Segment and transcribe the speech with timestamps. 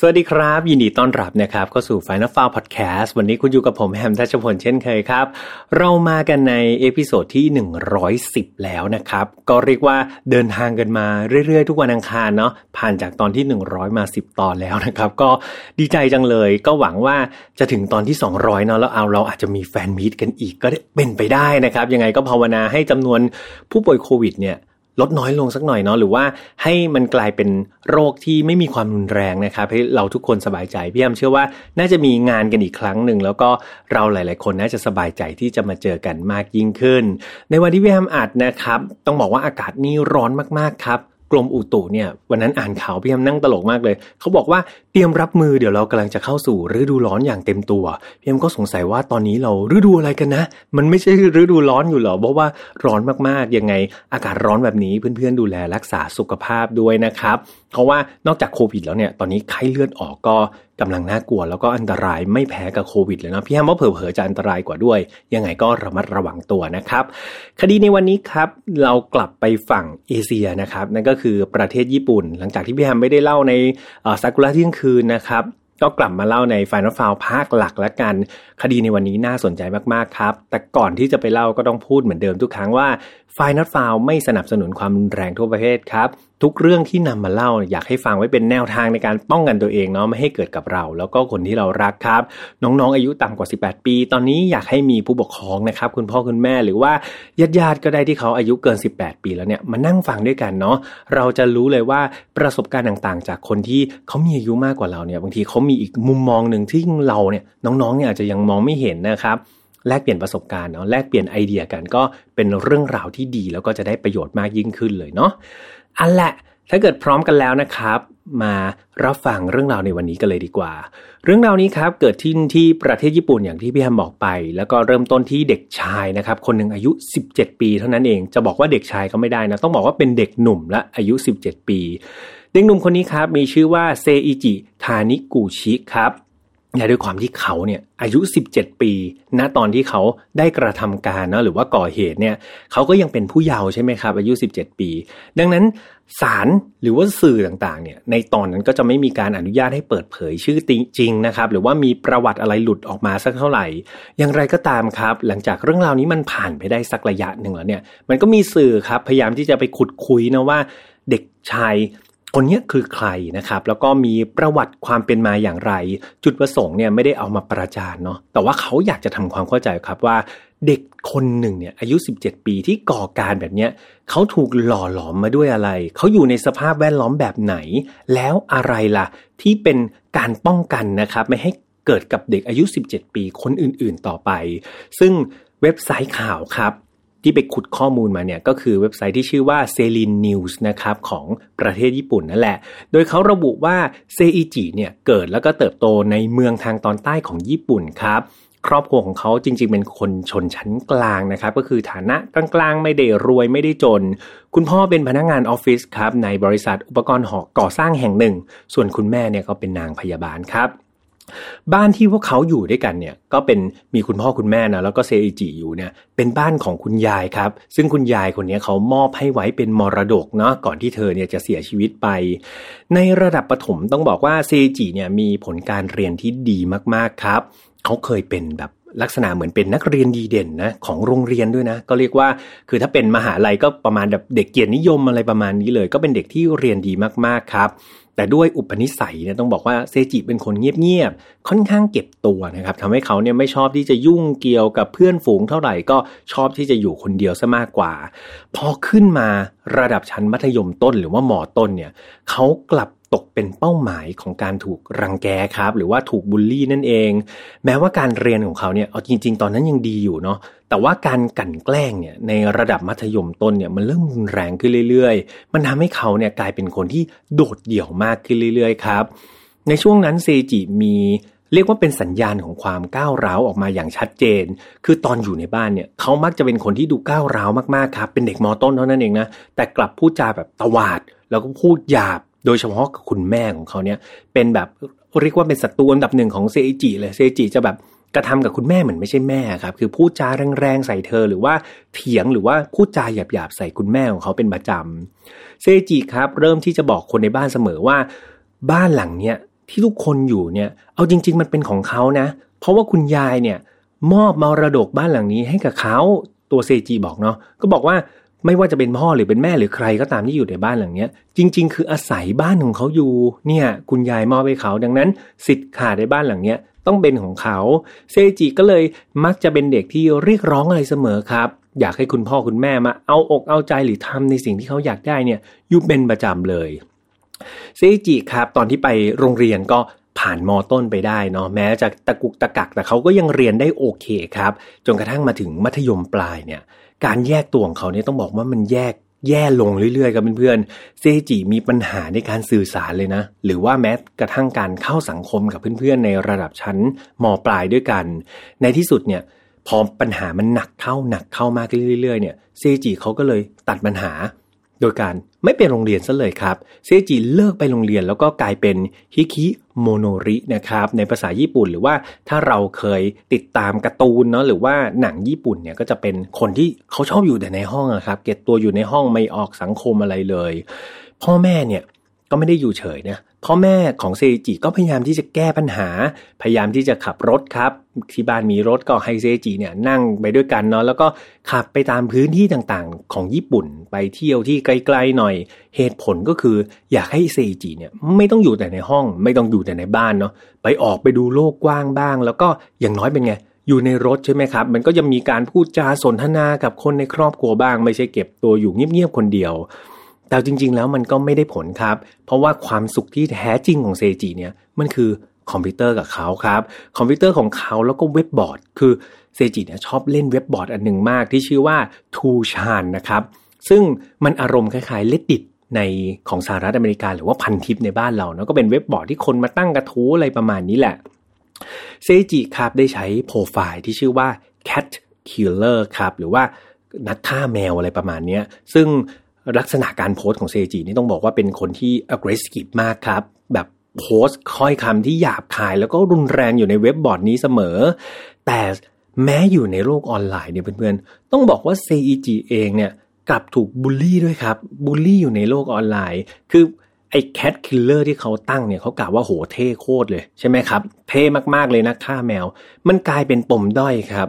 [0.00, 5.26] สวัสดีครับ ยินดีต้อนรับนะครับเข้าสู่ Final f i l e Podcast วันนี้คุณอยู่กับผมแฮมทัชพลเช่นเคยครับ
[5.78, 7.46] เรามากันใน episode ที่
[8.04, 9.96] 110 แล้วนะครับ ก็เรียกว่า
[10.30, 11.06] เดินทางกันมา
[11.46, 15.30] เรื่อยๆ ทุกวันอังคารเนาะผ่านจากตอนที่ 100 มา 10 ตอนแล้วนะครับ ก็
[15.78, 17.16] ดีใจจังเลยก็หวังว่า
[17.58, 23.20] จะถึงตอนที่ 200เนาะแล้วเอาเราอาจจะมี fan meet กันอีกก็เป็นไปได้นะครับ ยังไงก็ภาวนาให้จำนวน
[23.70, 24.58] ผู้ป่วยโควิดเนี่ย
[25.00, 26.24] ลดน้อยลงสักหน่อยเนาะหรือว่า
[26.62, 27.48] ให้มันกลายเป็น
[27.90, 31.44] โรคที่ไม่มีความรุนแรงนะครับให้เราทุกคนสบายใจพี่แอมเชื่อว่า
[31.78, 33.48] น่าจะมีงานกันอีกครั้งหนึ่งแล้วก็
[33.92, 37.04] เราหลาย ๆ คนน่าจะสบายใจที่จะมาเจอกันมากยิ่งขึ้น
[37.50, 41.00] ในวันที่พี่แอมอัดนะครับ ต้องบอกว่าอากาศนี่ร้อนมากๆครับ
[41.32, 44.60] กรมอุตุเนี่ยวันนั้นอ่านข่าวพี่แอมนั่งตลกมากเลย เขาบอกว่า
[44.92, 47.84] เตรียมรับมือเดี๋ยวเรากำลังจะเข้าสู่ฤดูร้อนอย่างเต็มตัว
[48.20, 50.44] พี่แอมก็สงสัยว่าตอนนี้เราฤดูอะไรกันนะ
[50.76, 52.46] มันไม่ใช่ฤดูร้อนอยู่หรอเพราะว่า
[52.84, 53.74] ร้อนมากๆยังไง
[54.12, 57.36] อากาศร้อนแบบนี้เพื่อนๆดูแลรักษาสุขภาพด้วยนะครับ
[57.72, 60.36] เพราะว่านอกจากโควิดแล้วเนี่ยตอนนี้ไข้เลือดออกก็
[60.80, 64.98] กำลังน่ากลัว แล้วก็อันตรายไม่แพ้กับโควิดเลยนะพี่แอมว่าเผลอๆจะอันตรายกว่าด้วย
[65.34, 67.04] ยังไงก็ระมัดระวังตัวนะครับ
[67.60, 68.48] คดีในวันนี้ครับ
[68.82, 73.52] เรากลับไปฝั่งเอเชียนะครับนั่นก็คือประเทศญี่ปุ่น หลังจากที่พี่แฮมไม่ได้เล่าใน
[74.22, 75.44] ซากุระเที่ยงคืนนะครับ
[75.82, 78.14] ก็กลับมาเล่าใน Final f i l e ภาคหลักแล้วกัน
[78.62, 82.88] คดีในวันนี้น่าสนใจมาก ๆ ครับ แต่ก่อนที่จะไปเล่าก็ต้องพูดเหมือนเดิมทุกครั้งว่า
[83.38, 86.08] Final f i l e ไม่สนับสนุนความรุนแรงทั่วประเทศครับ
[86.42, 92.22] ทุกเรื่องที่นำมาเล่าอยากให้ฟังไว้เป็นแนวทางในการป้องกันตัวเองเนาะไม่ให้เกิดกับเรา แล้วก็คนที่เรารักครับ
[92.62, 96.92] น้องๆ อายุต่ำกว่า 18 ปี ตอนนี้อยากให้มีผู้ปกครองนะครับ คุณพ่อคุณแม่หรือว่า
[97.58, 100.76] ญาติๆก็ได้ที่เขาอายุเกิน 18 ปีแล้วเนี่ยมานั่งฟังด้วยกันเนาะ
[101.14, 102.00] เราจะรู้เลยว่า
[102.36, 109.38] ประสบการณ์ต่างๆ จากคนที่เขามีอายุมากกว่าเราเนี่ยบางทีเขามีอีกมุมมองหนึ่งที่เราเนี่ยน้องๆเนี่ยอาจจะยังมองไม่เห็นนะครับ
[109.88, 112.02] แลกเปลี่ยนประสบการณ์เนาะแลกเปลี่ยนไอเดียกันก็
[112.36, 115.30] เป็นเรื่องราวที่ดีแล้วก็จะได้ประโยชน์มากยิ่งขึ้นเลยเนาะ
[116.00, 116.32] อันแหละ
[116.70, 118.00] ถ้าเกิดพร้อมกันแล้วนะครับ
[118.42, 118.54] มา
[119.04, 120.72] รับฟังเรื่องราวในวันนี้กันเลยดีกว่า
[121.24, 124.26] เรื่องราวนี้ครับเกิดที่ที่ประเทศญี่ปุ่นอย่างที่พี่แฮมบอกไป
[124.56, 126.90] แล้วก็เริ่มต้นที่เด็กชายนะครับ คนหนึ่งอายุ
[127.26, 131.80] 17 ปีเท่านั้นเองจะบอกว่าเด็กชายก็ไม่ได้นะ ต้องบอกว่าเป็นเด็กหนุ่มและอายุ 17 ปี
[132.52, 134.54] เด็กหนุ่มคนนี้ครับมีชื่อว่าเซอิจิ
[134.84, 136.12] ทานิกุชิครับ
[136.76, 138.20] และด้วยความที่เขาเนี่ยอายุ
[138.50, 138.92] 17 ปี
[139.38, 140.02] ณตอนที่เขา
[140.38, 142.34] ได้กระทำการเนาะหรือว่าก่อเหตุเนี่ย
[142.72, 144.90] เขาก็ยังเป็นผู้เยาว์ใช่ไหมครับ อายุ 17 ปี
[145.38, 145.64] ดังนั้น
[146.20, 146.48] ศาล
[146.82, 153.66] หรือว่าสื่อต่างๆเนี่ยในตอนนั้นก็จะไม่มีการอนุญาตให้เปิดเผยชื่อจริงนะครับหรือว่ามีประวัติอะไรหลุดออกมาสักเท่าไหร่
[154.18, 160.58] อย่างไรก็ตามครับ หลังจากเรื่องราวนี้มันผ่านไปได้สักระยะหนึ่งแล้วเนี่ยมันก็มีสื่อครับพยายามที่จะไปขุดคุยนะว่า
[161.10, 161.74] เด็กชาย
[162.34, 165.72] คนนี้คือใครนะครับ แล้วก็มีประวัติความเป็นมาอย่างไร
[166.24, 170.16] จุดประสงค์เนี่ยไม่ได้เอามาประจานเนาะแต่ว่าเขาอยากจะทำความเข้าใจครับว่า
[170.66, 170.80] เด็ก
[171.12, 173.70] คนหนึ่งเนี่ยอายุ 17 ปีที่ก่อการแบบเนี้ย
[174.10, 177.56] เขาถูกหล่อหลอมมาด้วยอะไร เขาอยู่ในสภาพแวดล้อมแบบไหน
[178.14, 179.06] แล้วอะไรล่ะ
[179.42, 179.78] ที่เป็น
[180.18, 181.50] การป้องกันนะครับ ไม่ให้
[181.86, 184.30] เกิดกับเด็กอายุ 17 ปีคนอื่น ๆ ต่อไป
[184.98, 185.12] ซึ่ง
[185.62, 186.72] เว็บไซต์ข่าวครับ
[187.22, 191.26] ที่ไปขุดข้อมูลมาเนี่ยก็คือเว็บไซต์ที่ชื่อว่า s e l i n News นะครับของ
[191.60, 192.58] ประเทศญี่ปุ่นนั่นแหละ
[192.92, 193.76] โดยเขาระบุว่า
[194.14, 198.22] เซอิจิเนี่ยเกิดแล้วก็เติบโตในเมืองทางตอนใต้ของญี่ปุ่นครับ
[198.66, 204.02] ครอบครัวของเขาจริงๆ เป็นคนชนชั้นกลางนะครับ ก็คือฐานะกลางๆ ไม่ได้รวยไม่ได้จน
[204.54, 208.34] คุณพ่อเป็นพนักงานออฟฟิศครับในบริษัทอุปกรณ์หอก่อสร้างแห่งหนึ่ง
[208.74, 210.68] ส่วนคุณแม่เนี่ยก็เป็นนางพยาบาลครับ
[211.74, 213.58] บ้านที่พวกเขาอยู่ด้วยกันเนี่ยก็เป็น
[213.94, 222.08] มีคุณพ่อคุณแม่นะแล้วก็เซอิจิอยู่เนี่ยเป็นบ้านของคุณยายครับ ซึ่งคุณยายคนนี้เขามอบให้ไว้เป็นมรดกเนาะก่อนที่เธอเนี่ยจะเสียชีวิตไป
[222.94, 226.58] ในระดับประถมต้องบอกว่าเซอิจิเนี่ยมีผลการเรียนที่ดี
[226.94, 227.40] มากๆครับ
[227.84, 228.70] เขาเคยเป็นแบบ
[229.02, 232.28] ลักษณะเหมือนเป็นนักเรียนดีเด่นนะของโรงเรียนด้วยนะ ก็เรียกว่า
[232.68, 236.92] คือถ้าเป็นมหาลัยก็ประมาณแบบเด็กเกียรตินิยมอะไรประมาณนี้เลย ก็เป็นเด็กที่เรียนดี
[237.26, 237.70] มากๆครับ
[238.18, 245.96] แต่ด้วยอุปนิสัยเนี่ยต้องบอกว่าเซจิเป็นคนเงียบๆค่อนข้างเก็บตัวนะครับทำให้เขาเนี่ยไม่ชอบที่จะยุ่งเกี่ยวกับเพื่อนฝูงเท่าไหร่ก็
[246.32, 247.92] ชอบที่จะอยู่คนเดียวซะมากกว่า
[248.56, 249.28] พอขึ้นมา
[249.78, 251.92] ระดับชั้นมัธยมต้นหรือว่ามอต้นเนี่ย
[252.30, 257.10] เขากลับ ตกเป็นเป้าหมายของการถูกรังแกครับ หรือว่าถูกบูลลี่นั่นเอง
[257.64, 260.38] แม้ว่าการเรียนของเขาเนี่ยเอาจริง ๆ ตอนนั้นยังดีอยู่เนาะ
[260.68, 267.02] แต่ว่าการกลั่นแกล้งเนี่ยในระดับมัธยมต้นเนี่ยมันเริ่มรุนแรงขึ้นเรื่อย ๆ มันทำให้เขาเนี่ยกลายเป็นคนที่
[267.34, 269.04] โดดเดี่ยวมากขึ้นเรื่อย ๆ ครับ
[269.68, 270.94] ในช่วงนั้นเซจิมี
[271.54, 274.44] เรียกว่าเป็นสัญญาณของความก้าวร้าวออกมาอย่างชัดเจน
[274.84, 279.26] คือตอนอยู่ในบ้านเนี่ยเขามักจะเป็นคนที่ดูก้าวร้าวมากๆครับ เป็นเด็กมอต้นเท่านั้นเองนะ
[279.56, 281.00] แต่กลับพูดจาแบบตวาด
[281.30, 283.98] แล้วก็พูดหยาบ โดยเฉพาะกับคุณแม่ของเขาเนี่ย
[284.34, 284.68] เป็นแบบ
[285.22, 287.76] เรียกว่าเป็นศัตรูอันดับหนึ่งของเซจิเลยเซจิจะแบบ
[288.14, 290.28] กระทำกับคุณแม่เหมือนไม่ใช่แม่ครับ คือพูดจา
[290.60, 291.54] แรงๆใส่เธอหรือว่า
[291.94, 297.96] เถียงหรือว่าพูดจาหยาบๆใส่คุณแม่ของเขาเป็นประจำเซจิครับ เริ่มที่จะบอกคนในบ้านเสมอว่า
[298.70, 299.36] บ้านหลังเนี้ย
[299.68, 302.26] ที่ทุกคนอยู่เนี่ยเอาจริง ๆ มันเป็นของเขานะ
[302.60, 303.58] เพราะว่าคุณยายเนี่ย
[304.12, 305.98] มอบมรดกบ้านหลังนี้ให้กับเขา
[306.50, 307.96] ตัวเซจิบอกเนาะก็บอกว่า
[308.46, 313.12] ไม่ว่าจะเป็นพ่อหรือเป็นแม่หรือใครก็ตามที่อยู่ในบ้านหลังเนี้ย จริง ๆ คืออาศัยบ้านของเขาอยู่
[313.48, 315.08] เนี่ย คุณยายมอบให้เขาดังนั้น
[315.46, 317.58] สิทธิ์ขาดในบ้านหลังเนี้ยต้องเป็นของเขา
[318.12, 318.84] เซจิก็เลย
[319.24, 321.48] มักจะเป็นเด็กที่เรียกร้องอะไรเสมอครับ
[321.80, 326.70] อยากให้คุณพ่อคุณแม่มาเอาอกเอาใจหรือทำในสิ่งที่เขาอยากได้เนี่ยอยู่เป็นประจำเลย
[327.76, 329.78] เซจิครับ ตอนที่ไปโรงเรียนก็
[330.18, 334.06] ผ่านมอต้นไปได้เนาะแม้จะตะกุกตะกักแต่เขาก็ยังเรียนได้โอเค
[334.36, 334.52] ครับ
[334.86, 336.62] จนกระทั่งมาถึงมัธยมปลายเนี่ย
[337.04, 338.94] การแยกตัวของเขาเนี่ยต้องบอกว่ามันแยก
[339.28, 346.78] แย่ลงเรื่อยๆ กับเพื่อนๆ เซจิมีปัญหาในการสื่อสารเลยนะ หรือว่าแม้กระทั่งการเข้าสังคมกับเพื่อนๆ ในระดับชั้น
[347.22, 348.04] มปลายด้วยกัน
[348.62, 349.22] ในที่สุดเนี่ย
[349.66, 351.68] พอปัญหามันหนักเข้าหนักเข้ามาก
[352.02, 354.12] เรื่อยๆ เนี่ย เซจิเขาก็เลยตัดปัญหา
[354.80, 355.14] โดยการ
[355.44, 358.76] ไม่ไปโรงเรียนซะเลยครับ เซจิเลิกไปโรงเรียนแล้วก็กลายเป็น
[359.14, 359.46] ฮิคิ
[359.80, 361.94] โคโมรินะครับในภาษาญี่ปุ่นหรือว่า
[362.28, 363.02] ถ้าเราเคย
[363.32, 370.52] ติดตามการ์ตูนเนาะหรือว่าหนังญี่ปุ่นเนี่ยก็จะเป็นคนที่เขาชอบอยู่แต่ในห้องนะครับเก็บตัวอยู่ในห้องไม่ออกสังคมอะไรเลย
[371.22, 371.82] พ่อแม่เนี่ย
[372.30, 375.88] ก็ไม่ได้อยู่เฉยนะ พ่อแม่ของเซจิก็พยายามที่จะแก้ปัญหา
[376.42, 377.72] พยายามที่จะขับรถครับ
[378.12, 381.06] ที่บ้านมีรถก็ให้เซจิเนี่ยนั่งไปด้วยกันเนาะแล้วก็
[381.50, 385.34] ขับไปตามพื้นที่ต่างๆ ของญี่ปุ่นไปเที่ยวที่ไกลๆหน่อย
[385.76, 386.56] เหตุผลก็คือ
[386.92, 390.32] อยากให้เซจิเนี่ยไม่ต้องอยู่แต่ในห้อง ไม่ต้องอยู่แต่ในบ้านเนาะ
[390.62, 392.48] ไปออกไปดูโลกกว้างบ้าง แล้วก็
[392.80, 393.34] อย่างน้อยเป็นไง
[393.68, 399.54] อยู่ในรถใช่ไหมครับ มันก็จะมีการพูดจาสนทนากับคนในครอบครัวบ้าง ไม่ใช่เก็บตัวอยู่เงียบๆคนเดียว
[400.28, 405.10] แต่จริง ๆ แล้วมันก็ไม่ได้ผลครับ เพราะว่าความสุขที่แท้จริงของเซจิเนี่ยมันคือ
[405.50, 406.60] คอมพิวเตอร์กับเขาครับ
[406.96, 408.92] คอมพิวเตอร์ของเขาแล้วก็เว็บบอร์ด คือ
[409.36, 411.76] เซจิเนี่ยชอบเล่นเว็บบอร์ดอันหนึ่งมากที่ชื่อว่า
[412.16, 413.22] 2chan นะครับ
[413.68, 413.82] ซึ่ง
[414.24, 415.42] มันอารมณ์คล้ายๆ Reddit
[415.76, 415.80] ใน
[416.28, 420.96] ของสหรัฐอเมริกาหรือว่าพันทิปในบ้านเราเนาะก็เป็นเว็บบอร์ดที่คนมาตั้งกระทู้อะไรประมาณนี้แหละ
[422.04, 424.28] เซจิครับได้ใช้โปรไฟล์ที่ชื่อว่า
[424.68, 424.88] cat
[425.28, 426.42] killer ครับหรือว่า
[427.08, 428.40] นักฆ่าแมวอะไรประมาณนี้
[428.74, 428.86] ซึ่ง
[429.58, 433.22] ลักษณะการโพสต์ของเซจินี่ต้องบอกว่าเป็นคนที่ aggressive มากครับ
[433.54, 433.66] แบบ
[433.98, 437.76] โพสต์ถ้อยคำที่หยาบคาย แล้วก็รุนแรงอยู่ในเว็บบอร์ดนี้เสมอ
[438.46, 438.60] แต่
[439.24, 441.88] แม้อยู่ในโลกออนไลน์เนี่ยเพื่อนๆ ต้องบอกว่าเซ
[442.26, 442.92] จิเองเนี่ย
[443.28, 444.56] กลับถูกบูลลี่ด้วยครับ
[444.86, 446.64] บูลลี่อยู่ในโลกออนไลน์ คือ
[447.10, 451.22] ไอ้ cat killer ที่เขาตั้งเนี่ยเขากล่าวว่าโหเท่โคตรเลยใช่ไหมครับ เท่
[451.54, 452.46] มากๆเลยนะฆ่าแมว
[452.88, 454.28] มันกลายเป็นปมด้อยครับ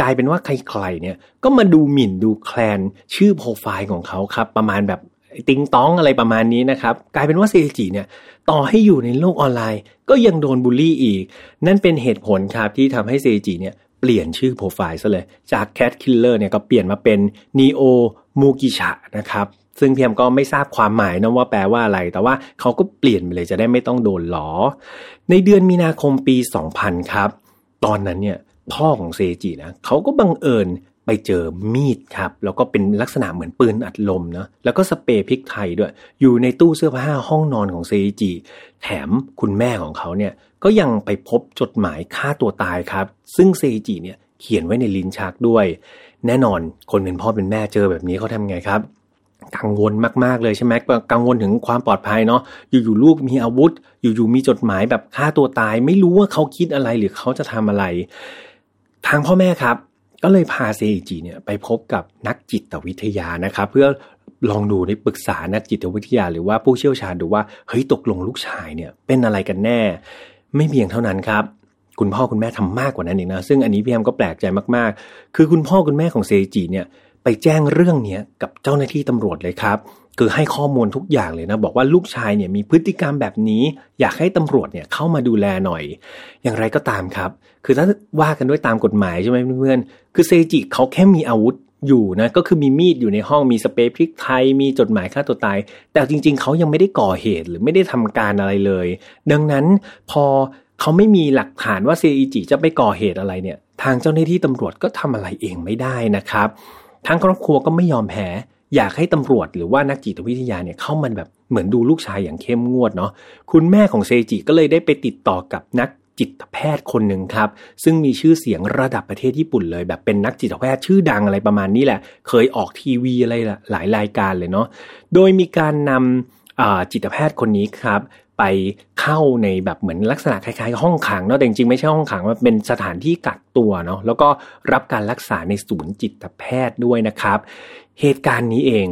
[0.00, 2.80] กลายเป็นว่าใครๆเนี่ยก็มาดูหมิ่นดูแคลน
[3.14, 5.00] ชื่อโปรไฟล์ของเขาครับ ประมาณแบบ
[5.48, 8.06] ติงต๊องอะไรประมาณนี้นะครับ กลายเป็นว่าเซจิเนี่ย
[8.50, 11.22] ต่อให้อยู่ในโลกออนไลน์ ก็ยังโดนบูลลี่อีก
[11.66, 17.18] นั่นเป็นเหตุผลครับที่ทำให้เซจิเนี่ยเปลี่ยนชื่อโปรไฟล์ซะเลย จาก cat killer เนี่ยก็เปลี่ยนมาเป็น
[17.58, 19.46] Neomugicha นะครับ
[19.80, 24.48] ซึ่งพี่แอมก็ไม่ทราบความหมายนะว่าแปลว่าอะไร แต่ว่าเขาก็เปลี่ยนไปเลยจะได้ไม่ต้องโดนล้อ
[25.30, 26.36] ในเดือนมีนาคมปี
[26.74, 27.30] 2000 ครับ
[27.84, 28.38] ตอนนั้นเนี่ย
[28.72, 30.68] พ่อของเซจินะเขาก็บังเอิญ
[31.06, 31.42] ไปเจอ
[31.74, 38.32] มีดครับ แล้วก็เป็นลักษณะเหมือนปืนอัดลมเนาะแล้วก็สเปรย์พริกไทยด้วย อยู่ในตู้เสื้อผ้าห้องนอนของเซจิ
[38.82, 40.32] แถมคุณแม่ของเขาเนี่ย
[40.64, 43.06] ก็ยังไปพบจดหมายฆ่าตัวตายครับ
[43.36, 45.66] ซึ่งเซจิเนี่ยเขียนไว้ในลิ้นชักด้วย
[46.26, 48.80] แน่นอนคนเป็นพ่อเป็นแม่เจอแบบนี้เขาทำไงครับ
[49.56, 49.92] กังวล
[50.24, 50.72] มากๆเลยใช่ไหม
[51.12, 57.84] กังวลถึงความปลอดภัยเนาะอยู่ๆลูกมีอาวุธ อยู่ๆมีจดหมายแบบฆ่าตัวตาย ไม่รู้ว่าเขาคิดอะไรหรือเขาจะทำอะไร
[59.06, 59.76] ทางพ่อแม่ครับ
[60.22, 63.86] ก็เลยพาเซจิเนี่ยไปพบกับนักจิตวิทยานะครับ เพื่อ
[64.50, 69.80] ลองดูในปรึกษานักจิตวิทยา หรือว่าผู้เชี่ยวชาญดูว่าเฮ้ยตกลงลูกชายเนี่ยเป็นอะไรกันแน่
[70.56, 71.44] ไม่เพียงเท่านั้นครับ
[72.00, 74.44] คุณพ่อคุณแม่ทำมากกว่านั้นอีกนะซึ่งอันนี้พี่แอมก็แปลกใจ
[74.76, 76.86] มากๆ คือคุณพ่อคุณแม่ของเซจิเนี่ย
[77.24, 79.78] ไปแจ้งเรื่องนี้กับเจ้าหน้าที่ตำรวจเลยครับ
[80.18, 83.62] คือให้ข้อมูลทุกอย่างเลยนะบอกว่าลูกชายเนี่ยมีพฤติกรรมแบบนี้
[84.00, 85.82] อยากให้ตำรวจเนี่ยเข้ามาดูแลหน่อย
[86.42, 87.30] อย่างไรก็ตามครับ
[87.64, 87.86] คือถ้า
[88.20, 91.54] ว่ากันด้วยตามกฎหมายใช่ไหมเพื่อนๆคือเซจิเขาแค่มีอาวุธ
[91.86, 95.58] อยู่นะก็คือมีมีดอยู่ในห้องมีสเปรย์พริกไทยมีจดหมายฆ่าตัวตาย
[95.92, 98.86] แต่จริง ๆเขายังไม่ได้ก่อเหตุหรือไม่ได้ทำการอะไรเลย
[99.32, 99.64] ดังนั้น
[100.10, 100.24] พอ
[100.80, 102.04] เขาไม่มีหลักฐานว่าเซ
[102.34, 106.48] จิจะไปก่อเหตุอะไรเนี่ย ทางเจ้าหน้าที่ตำรวจก็ทำอะไรเองไม่ได้นะครับ
[107.06, 108.28] ทางครอบครัวก็ไม่ยอมแพ้
[108.74, 113.10] อยากให้ตำรวจหรือว่านักจิตวิทยาเนี่ยเข้ามาแบบเหมือนดูลูกชายอย่างเข้มงวดเนาะ
[113.52, 117.48] คุณแม่ของเซจิก็เลยได้ไปติดต่อกับนักจิตแพทย์คนหนึ่งครับ
[117.84, 123.34] ซึ่งมีชื่อเสียงระดับประเทศญี่ปุ่นเลย แบบเป็นนักจิตแพทย์ชื่อดังอะไรประมาณนี้แหละ เคยออกทีวีอะไร
[123.70, 124.66] หลายรายการเลยเนาะ
[125.14, 128.00] โดยมีการนำจิตแพทย์คนนี้ครับ
[128.38, 128.44] ไป
[129.00, 134.28] เข้าในแบบเหมือนลักษณะคล้ายๆ ห้องขังเนาะแต่จริงๆไม่ใช่ห้องขังมันเป็นสถานที่กักตัวเนาะแล้วก็
[134.72, 137.38] รับการรักษาในศูนย์จิตแพทย์ด้วยนะครับ
[138.00, 138.86] เหตุการณ์นี้เอง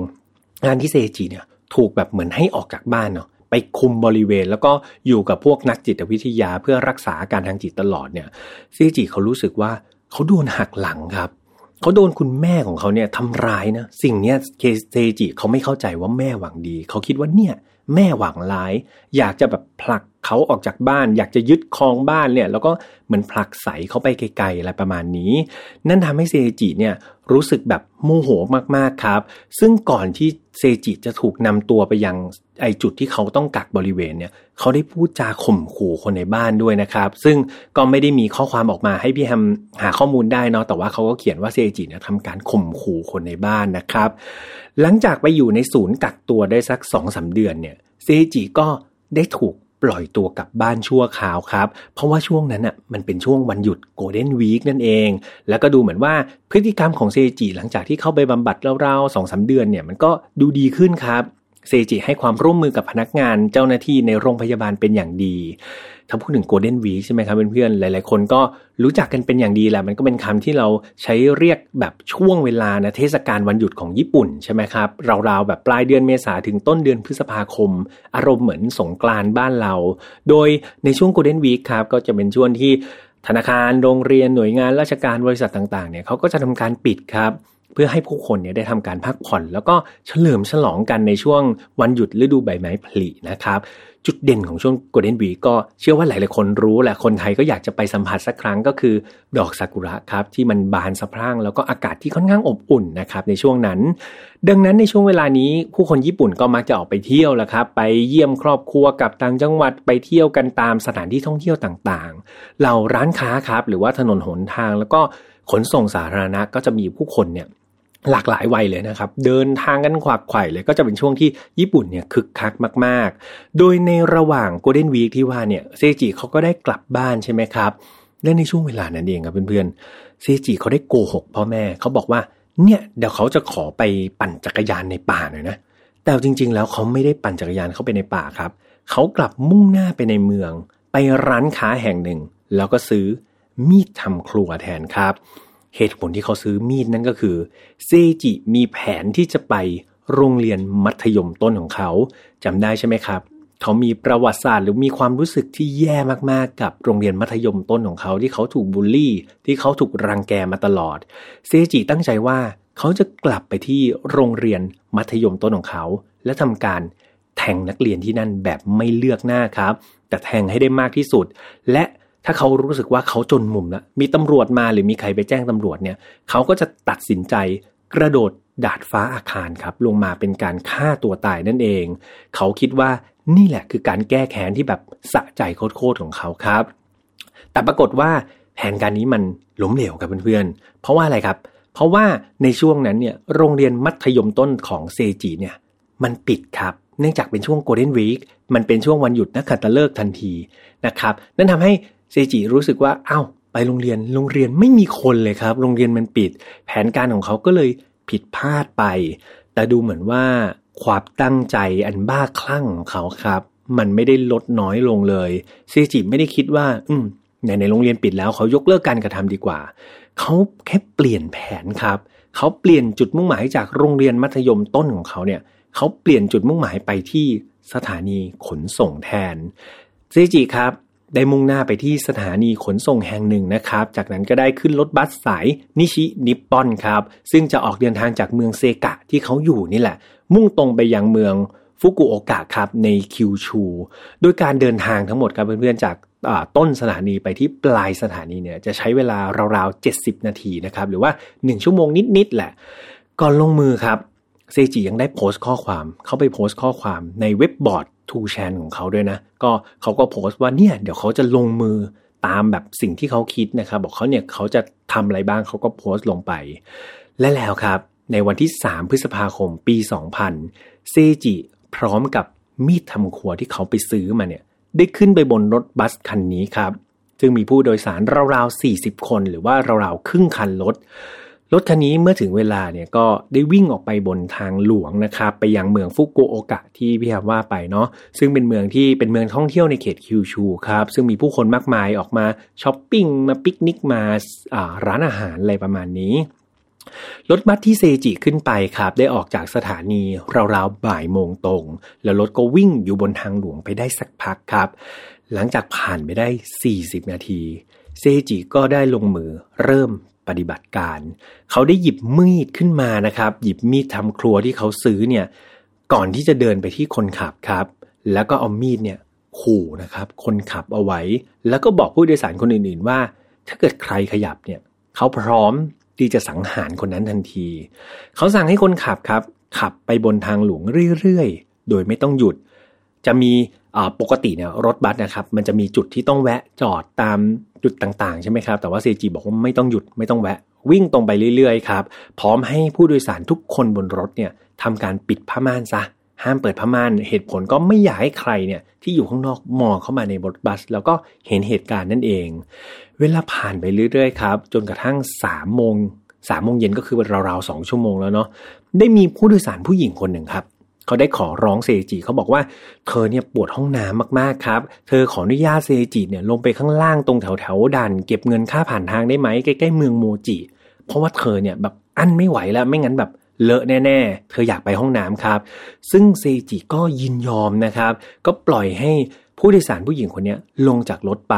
[0.66, 1.44] งานที่เซจิเนี่ย
[1.75, 4.73] ถูกแบบเหมือนให้ออกจากบ้านเนาะไปคุมบริเวณแล้วก็
[5.06, 8.28] อยู่กับพวกนักจิตวิทยาเพื่อรักษาอาการทางจิตตลอดเนี่ย
[8.75, 9.70] เซจิเขารู้สึกว่า
[10.12, 11.30] เขาโดนหักหลังครับ
[11.80, 17.54] เขาโดนคุณแม่ของเขาเนี่ยทำร้ายนะสิ่งเนี้ยเคเซจิเขาไม่เข้าใจว่าแม่หวังดี เขาคิดว่าเนี่ย
[17.94, 18.73] แม่หวังร้าย
[19.16, 22.71] อยากจะแบบผลัก เขาออกจากบ้านอยากจะยึดครองบ้านเนี่ยแล้วก็
[23.07, 25.33] เหมือนผลักใสเขาไปไกลๆอะไรประมาณนี้
[25.88, 26.95] นั่นทำให้เซจิเนี่ย
[27.33, 28.28] รู้สึกแบบโมโห
[28.76, 29.21] มากๆครับ
[29.59, 30.28] ซึ่งก่อนที่
[30.59, 32.16] เซจิจะถูกนำตัวไปยัง
[32.62, 37.37] ไอจุดที่เขาต้องกักบริเวณเนี่ยเขาได้พูดจาข่มขู่คนในบ้านด้วยนะครับ ซึ่ง
[37.76, 39.43] ก็ไม่ได้มีข้อความออกมาให้พี่แฮม
[39.83, 44.11] หาข้อมูลได้เนาะแต่ว่าเขาก็เขียนว่าเซจิเนี่ยทำการข่มขู่คนในบ้านนะครับ
[44.81, 48.69] หลังจากไปอยู่ในศูนย์กักตัวได้สักสองสาเดือนเนี่ยเซจิก็
[49.16, 49.54] ได้ถูก
[49.85, 55.09] ปล่อยตัวกลับบ้านชั่วคราวครับ เพราะว่าช่วงนั้นอะมันเป็นช่วงวันหยุดโกลเด้นวีคนั่นเอง
[55.49, 56.14] แล้วก็ดูเหมือนว่า
[56.50, 60.11] พฤติกรรมของเซจิหลังจากที่เข้าไปบำบัดราวๆสองสาเดือนเนี่ยมันก็
[60.41, 61.23] ดูดีขึ้นครับ
[61.68, 65.37] เซจิให้ความร่วมมือกับพนักงานเจ้าหน้าที่ในโรงพยาบาลเป็นอย่างดี
[66.09, 68.40] ถ้าพูดถึงโกลเด้นวีใช่ไหมครับเพื่อนๆหลาย ๆ คนก็
[68.83, 70.68] รู้จักกันเป็นอย่างดีแหละมันก็เป็นคำที่เรา
[71.02, 74.88] ใช้เรียกแบบช่วงเวลานะเทศกาลวันหยุดของญี่ปุ่นใช่ไหมครับ
[75.28, 77.71] ราวๆแบบปลายเดือนเมษาถึงต้นเดือนพฤษภาคม
[78.16, 79.75] อารมณ์เหมือนสงกรานต์บ้านเรา
[80.30, 80.49] โดย
[80.85, 82.73] ในช่วงโกลเด้นวีครับก็จะเป็นช่วงที่
[83.26, 87.33] ธนาคารโรงเรียนหน่วยงานราชการบริษัทต่างๆเนี่ยเขาก็จะทำการปิดครับ
[87.75, 89.75] เพื่อให้ผู้คนเนี่ยได้ทำการพักผ่อน แล้วก็
[90.07, 91.43] เฉลิมฉลองกันในช่วง
[91.81, 93.61] วันหยุดฤดูใบไม้ผลินะครับ
[94.07, 98.95] จุดเด่นของช่วงโกลเด้นวีก็เชื่อว่าหลายๆคนรู้แหละคนไทยก็อยากจะไปสัมผัสสักครั้งก็คือ
[99.38, 103.81] ดอกซากุระครับที่มันบานสะพรั่งแล้วก็อากาศที่ค่อนข้างอบอุ่นนะครับในช่วงนั้น
[104.49, 115.00] ดังนั้นในช่วงเวลานี้ผู้คนญี่ปุ่นก็มักจะออกไปเที่ยวแหละครับ ไปเยี่ยมครอบครัวกับต่างจังหวัดไปเที่ยวกันตามสถานที่ท่องเที่ยวต่างๆเหล่าร้านค้าครับหรือว่าถนนหนทางแล้วก็
[115.50, 117.49] ขนส่งสาธารณะก็จะมีผู้คนเนี่ย
[118.11, 122.52] หลากหลายวัยเลยนะครับ เดินทางกันขวักไขว่เลยก็จะเป็นช่วงที่ญี่ปุ่นเนี่ยคึกคัก
[122.84, 127.73] มาก ๆ โดยในระหว่างโกลเด้นวีคที่ว่าเนี่ยเซจิเขาก็ได้กลับบ้านใช่ไหมครับ
[128.23, 132.20] และในช่วงเวลานั้นเองครับเพื่อนๆเซจิเขาได้โกหกพ่อแม่เขาบอกว่า
[132.64, 133.82] เนี่ยเดี๋ยวเขาจะขอไป
[134.20, 135.56] ปั่นจักรยานในป่าหน่อยนะ
[136.04, 138.50] แต่จริง ๆ แล้วเขาไม่ได้ปั่นจักรยานเข้าไปในป่าครับ
[138.90, 140.52] เขากลับมุ่งหน้าไปในเมือง
[140.92, 140.96] ไป
[141.28, 142.20] ร้านค้าแห่งหนึ่ง
[142.56, 143.06] แล้วก็ซื้อ
[143.68, 145.14] มีดทำครัวแทนครับ
[145.76, 147.37] เหตุผลที่เขาซื้อมีดนั่นก็คือ
[147.87, 147.90] เซ
[148.23, 149.54] จิมีแผนที่จะไป
[150.14, 151.90] โรงเรียนมัธยมต้นของเขา
[152.45, 153.21] จำได้ใช่ไหมครับ
[153.62, 155.97] เขามีประวัติศาสตร์หรือมีความรู้สึกที่แย่
[156.31, 159.12] มากๆ กับโรงเรียนมัธยมต้นของเขาที่เขาถูกบูลลี่
[159.47, 160.99] ที่เขาถูกรังแกมาตลอด
[161.49, 162.38] เซจิตั้งใจว่า
[162.78, 164.61] เขาจะกลับไปที่โรงเรียน
[164.97, 165.85] มัธยมต้นของเขา
[166.25, 166.83] และทำการ
[167.38, 169.75] แทงนักเรียนที่นั่นแบบไม่เลือกหน้าครับ
[170.09, 171.26] แต่แทงให้ได้มากที่สุด
[171.73, 171.85] และ
[172.25, 175.97] ถ้าเขารู้สึกว่าเขาจนมุมแล้วมีตำรวจมาหรือมีใครไปแจ้งตำรวจเนี่ย
[176.31, 177.35] เขาก็จะตัดสินใจ
[177.95, 178.31] กระโดด
[178.64, 181.87] ดาดฟ้าอาคารครับลงมาเป็นการฆ่าตัวตายนั่นเอง
[182.37, 182.90] เขาคิดว่า
[183.37, 184.81] นี่แหละคือการแก้แค้นที่แบบ
[185.12, 186.64] สะใจโคตรของเขาครับ
[187.52, 188.11] แต่ปรากฏว่า
[188.57, 189.23] แผนการนี้มัน
[189.62, 191.38] ล้มเหลวกับเพื่อนๆ เพราะว่าอะไรครับ
[191.75, 192.04] เพราะว่า
[192.43, 195.54] ในช่วงนั้นเนี่ยโรงเรียนมัธยมต้นของเซจิเนี่ย
[196.02, 198.19] มันปิดครับเนื่องจากเป็นช่วงโกลเด้นวีค
[198.54, 200.33] มันเป็นช่วงวันหยุดนักขัตฤกษ์ทันที
[200.87, 201.73] นะครับ นั่นทำให้
[202.12, 203.20] เซจิรู้สึกว่าเอา้า
[203.52, 206.30] ไปโรงเรียนโรงเรียนไม่มีคนเลยครับ โรงเรียนมันปิด
[206.66, 207.70] แผนการของเขาก็เลย
[208.08, 208.84] ผิดพลาดไป
[209.54, 210.25] แต่ดูเหมือนว่า
[210.82, 213.42] ความตั้งใจอันบ้าคลั่งของเขาครับ
[213.78, 215.30] มันไม่ได้ลดน้อยลงเลย
[215.70, 217.04] เซจิไม่ได้คิดว่า อืม
[217.44, 219.58] ในในโรงเรียนปิดแล้วเขายกเลิกการกระทำดีกว่า
[220.18, 220.34] เขา
[220.66, 221.99] แค่เปลี่ยนแผนครับ
[222.37, 225.40] เขาเปลี่ยนจุดมุ่งหมายจากโรงเรียนมัธยมต้นของเขาเนี่ย
[225.76, 227.26] เขาเปลี่ยนจุดมุ่งหมายไปที่
[227.73, 229.37] สถานีขนส่งแทน
[230.12, 230.73] เซจิครับ
[231.14, 235.47] ได้มุ่งหน้าไปที่สถานีขนส่งแห่งหนึ่งนะครับ จากนั้นก็ได้ขึ้นรถบัสสาย
[235.78, 237.02] นิชินิปปอนครับ
[237.33, 239.97] ซึ่งจะออกเดินทางจากเมืองเซกะที่เขาอยู่นี่แหละ
[240.35, 241.35] มุ่งตรงไปยังเมือง
[241.80, 243.62] ฟุกุโอกะครับในคิวชู
[244.21, 245.97] โดยการเดินทางทั้งหมดครับเพื่อนๆจาก
[246.56, 249.18] ต้นสถานีไปที่ปลายสถานีเนี่ยจะใช้เวลา
[249.56, 252.52] ราวๆ 70 นาทีนะครับหรือว่า 1 ชั่วโมงนิดๆแหละ
[253.21, 253.99] ก่อนลงมือครับ
[254.52, 259.50] เซจิยังได้โพสต์ข้อความ เขาไปโพสต์ข้อความในเว็บบอร์ด ทูแชนของเขาด้วยนะ ก็
[259.82, 261.76] เขาก็โพสต์ว่าเนี่ยเดี๋ยวเขาจะลงมือ
[262.26, 264.61] ตามแบบสิ่งที่เขาคิดนะครับ บอกเขาเนี่ยเขาจะ
[264.92, 266.32] ทำอะไรบ้างเขาก็โพสต์ลงไป
[267.20, 267.78] และแล้วครับ
[268.12, 269.76] ในวันที่ 3 พฤษภาคมปี
[270.34, 270.94] 2000 เซ
[271.25, 271.34] จิ
[271.76, 272.26] พร้อมกับ
[272.66, 274.42] มีดทำครัวที่เขาไปซื้อมาเนี่ย
[274.76, 276.73] ได้ขึ้นไปบนรถบัสคันนี้ครับ
[277.20, 278.00] ซึ่งมีผู้โดยสาร
[278.34, 280.75] ราวๆ 40 คน หรือว่าราวๆ ครึ่งคันรถ
[281.53, 287.87] รถคันนี้เมื่อถึงเวลาเนี่ยก็ได้วิ่งออกไปบนทางหลวงนะครับไปยังเมืองฟุกุโอกะที่พี่ฮาว่าไปเนาะ
[288.19, 292.27] ซึ่งเป็นเมืองที่เป็นเมืองท่องเที่ยวในเขตคิวชูครับซึ่งมีผู้คนมากมายออกมา
[292.63, 294.03] ช้อปปิ้งมาปิกนิกมา
[294.87, 296.15] ร้านอาหารอะไรประมาณนี้
[297.31, 300.03] รถบัสที่เซจิขึ้นไปครับ ได้ออกจากสถานี
[300.55, 301.65] ราวๆบ่ายโมงตรง
[302.05, 304.69] แล้วรถก็วิ่งอยู่บนทางหลวงไปได้สักพักครับ
[305.33, 306.29] หลังจากผ่านไปได้
[306.71, 307.41] 40 นาที
[308.01, 309.31] เซจิก็ได้ลงมือ
[309.65, 309.91] เริ่ม
[310.28, 310.99] ปฏิบัติการ
[311.50, 315.26] เขาได้หยิบมีดขึ้นมานะครับ หยิบมีดทำครัวที่เขาซื้อเนี่ย
[315.93, 317.66] ก่อนที่จะเดินไปที่คนขับครับ
[318.12, 318.99] แล้วก็เอามีดเนี่ย
[319.40, 321.00] ขู่นะครับ คนขับเอาไว้
[321.49, 322.99] แล้วก็บอกผู้โดยสารคนอื่นๆว่า
[323.49, 324.61] ถ้าเกิดใครขยับเนี่ย
[324.97, 325.52] เขาพร้อม
[325.99, 327.49] ที่จะสังหารคนนั้นทันที
[328.16, 329.23] เขาสั่งให้คนขับครับ
[329.59, 330.62] ขับไปบนทางหลวง
[331.00, 332.37] เรื่อยๆ โดยไม่ต้องหยุด
[333.07, 333.33] จะมี
[334.00, 337.19] ปกติเนี่ยรถบัสนะครับมันจะมีจุดที่ต้องแวะจอดตาม
[337.64, 340.38] จุดต่างๆ ใช่ไหมครับ แต่ว่าเซจีบอกว่าไม่ต้องหยุดไม่ต้องแวะ
[340.71, 341.85] วิ่งตรงไปเรื่อยๆครับ
[342.21, 344.31] พร้อมให้ผู้โดยสารทุกคนบนรถเนี่ย
[344.62, 345.83] ทำการปิดผ้าม่านซะ
[346.23, 350.95] ห้ามเปิดผ้าม่านเหตุผลก็ไม่อยากให้ใครเนี่ยที่อยู่ข้างนอกมองเข้ามาในรถบัส แล้วก็
[351.28, 352.28] เห็นเหตุการณ์นั่นเอง
[353.00, 355.75] เวลาผ่านไปเรื่อยๆครับจนกระทั่ง3ามโมง
[356.28, 356.97] สามโมงเย็นก็คือ
[357.28, 358.28] ราวๆสองชั่วโมงแล้วเนาะ
[358.78, 360.45] ได้มีผู้โดยสารผู้หญิงคนหนึ่งครับ
[360.87, 362.41] เขาได้ขอร้องเซจิเขาบอกว่า
[362.88, 370.38] เธอเนี่ยปวดห้องน้ำมากๆครับ เธอขออนุญาตเซจิเนี่ยลงไปข้างล่างตรงแถวแถวดันเก็บเงินค่าผ่านทางได้ไหมใกล้ๆเมืองโมจิ
[370.87, 373.11] เพราะว่าเธอเนี่ยแบบอั้นไม่ไหวแล้วไม่งั้นแบบ
[373.45, 375.38] เลอะแน่ๆ เธออยากไปห้องน้ำครับ
[375.91, 377.93] ซึ่งเซจิก็ยินยอมนะครับ
[378.26, 378.93] ก็ปล่อยให้
[379.38, 380.37] ผู้โดยสารผู้หญิงคนนี้
[380.69, 381.37] ลงจากรถไป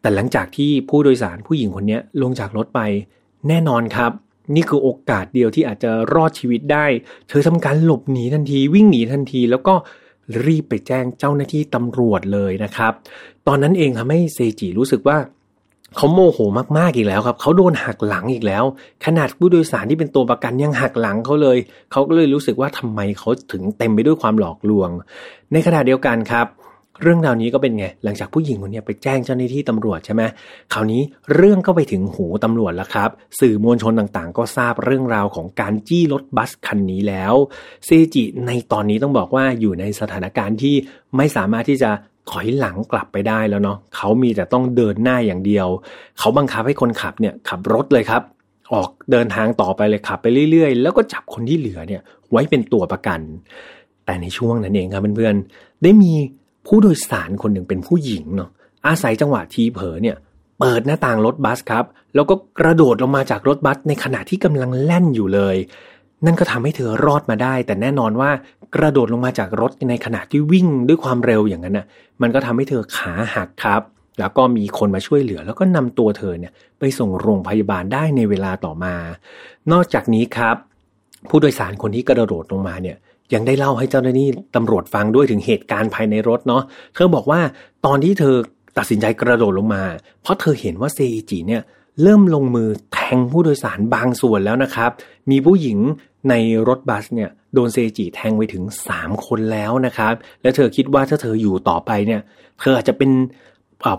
[0.00, 2.80] แต่หลังจากที่ผู้โดยสารผู้หญิงคนนี้ลงจากรถไป
[3.48, 4.12] แน่นอนครับ
[4.54, 6.86] นี่คือโอกาสเดียวที่อาจจะรอดชีวิตได้
[7.28, 9.74] เธอทำการหลบหนีทันทีวิ่งหนีทันที แล้วก็
[10.46, 12.92] รีบไปแจ้งเจ้าหน้าที่ตำรวจเลยนะครับ
[13.46, 15.18] ตอนนั้นเองทำให้เซจิรู้สึกว่า
[15.96, 16.38] เขาโมโห
[16.78, 18.64] มากๆอีกแล้วครับ เขาโดนหักหลังอีกแล้ว
[19.04, 21.58] ขนาดผู้โดยสารที่เป็นตัวประกันยังหักหลังเขาเลย
[21.92, 24.90] เขาก็เลยรู้สึกว่าทำไมเขาถึงเต็มไปด้วยความหลอกลวง
[25.52, 26.46] ในขณะเดียวกันครับ
[27.02, 30.22] เรื่องราวนี้ก็เป็นไง หลังจากผู้หญิงคนนี้ไปแจ้งเจ้าหน้าที่ตำรวจใช่ไหม
[30.72, 31.02] คราวนี้
[31.34, 33.10] เรื่องก็ไปถึงหูตำรวจแล้วครับ
[33.40, 37.34] สื่อมวลชนต่างๆ ก็ทราบเรื่องราวของการจี้รถบัสคันนี้แล้ว
[37.86, 40.74] เซจิในตอนนี้ต้องบอกว่าอยู่ในสถานการณ์ที่
[41.16, 41.90] ไม่สามารถที่จะ
[42.30, 45.68] ถอยหลังกลับไปได้แล้วเนาะเขามีแต่ต้องเดินหน้าอย่างเดียว
[46.18, 48.22] เขาบังคับให้คนขับเนี่ยขับรถเลยครับ
[48.74, 53.20] ออกเดินทางต่อไปเลยขับไปเรื่อยๆ แล้วก็จับคนที่เหลือเนี่ยไว้เป็นตัวประกัน
[54.04, 56.12] แต่ในช่วงนั้นเองครับเพื่อนๆได้มี
[56.70, 58.50] ผู้โดยสารคนหนึ่งเป็นผู้หญิงเนาะ
[58.86, 60.16] อาศัยจังหวะทีเผลอเนี่ย
[60.58, 65.56] เปิดหน้าต่างรถบัสครับ แล้วก็กระโดดลงมาจากรถบัสในขณะที่กำลังแล่นอยู่เลย
[66.26, 68.30] นั่นก็ทำให้เธอรอดมาได้ แต่แน่นอนว่า
[68.74, 71.86] กระโดดลงมาจากรถในขณะที่วิ่งด้วยความเร็วอย่างนั้นน่ะ
[72.22, 73.82] มันก็ทำให้เธอขาหักครับ
[74.18, 78.94] แล้วก็มีคนมาช่วยเหลือ แล้วก็นำตัวเธอเนี่ยไปส่งโรงพยาบาลได้ในเวลาต่อมา
[79.72, 80.56] นอกจากนี้ครับ
[81.28, 82.96] ผู้โดยสารคนที่กระโดดลงมาเนี่ย
[83.34, 86.62] ยังได้เล่าให้เจ้าหน้าที่ตำรวจฟังด้วยถึงเหตุการณ์ภายในรถเนาะ
[86.94, 87.40] เธอบอกว่า
[87.86, 88.34] ตอนที่เธอ
[88.78, 89.82] ตัดสินใจกระโดดลงมา
[90.22, 91.62] เพราะเธอเห็นว่าเซอิจิเนี่ย
[92.02, 94.90] เริ่มลงมือแทงผู้โดยสารบางส่วนแล้วนะครับ
[95.30, 95.78] มีผู้หญิง
[96.28, 96.34] ใน
[96.68, 102.20] รถบัสเนี่ยโดนเซจิแทงไปถึง 3 คนแล้วนะครับ และเธอคิดว่าถ้าเธออยู่ต่อไปเนี่ย
[102.60, 103.10] เธออาจจะเป็น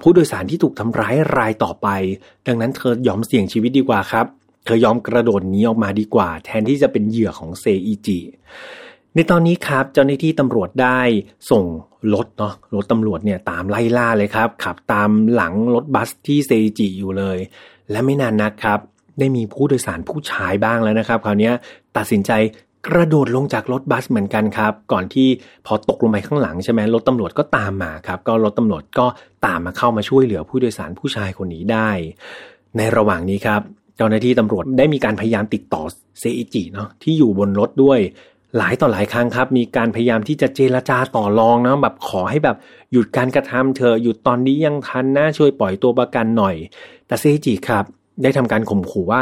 [0.01, 1.87] ผู้โดยสารที่ถูกทำร้ายรายต่อไป
[2.47, 4.25] ดังนั้นเธอยอมเสี่ยงชีวิตดีกว่าครับ
[4.65, 8.19] เธอยอมกระโดดหนีออกมาดีกว่า แทนที่จะเป็นเหยื่อของเซอิจิ
[9.15, 10.99] ในตอนนี้ครับเจ้าหน้าที่ตำรวจได้
[11.51, 11.63] ส่ง
[12.13, 17.37] รถเนาะรถตำรวจเนี่ยตามไล่ล่าเลยครับ ขับตามหลังรถบัสที่เซจิอยู่เลย
[17.91, 18.79] และไม่นานนักครับ
[19.19, 21.51] ได้มีผู้โดยสารผู้ชายบ้างแล้วนะครับ คราวนี้
[21.97, 22.31] ตัดสินใจ
[22.87, 25.27] กระโดดลงจากรถบัสเหมือนกันครับ ก่อนที่
[25.65, 29.05] พอตกลงไปข้างหลังใช่ไหมรถตำรวจก็ตามมาครับ ก็รถตำรวจก็
[29.45, 31.89] ตามมาเข้ามาช่วยเหลือผู้โดยสารผู้ชายคนนี้ได้
[32.77, 33.61] ในระหว่างนี้ครับ
[34.01, 35.83] จ้าหน้าที่ตำรวจได้มีการพยายามติดต่อ
[36.19, 37.99] เซอิจิเนาะที่อยู่บนรถด้วย
[38.57, 42.57] หลายต่อหลายครั้งครับ มีการพยายามที่จะเจรจาต่อรองนะแบบขอให้แบบ
[42.91, 46.55] หยุดการกระทำเธอหยุดตอนนี้ยังทันนะช่วยปล่อยตัวประกันหน่อย
[47.07, 47.85] แต่เซจิครับ
[48.23, 49.21] ได้ทำการข่มขู่ว่า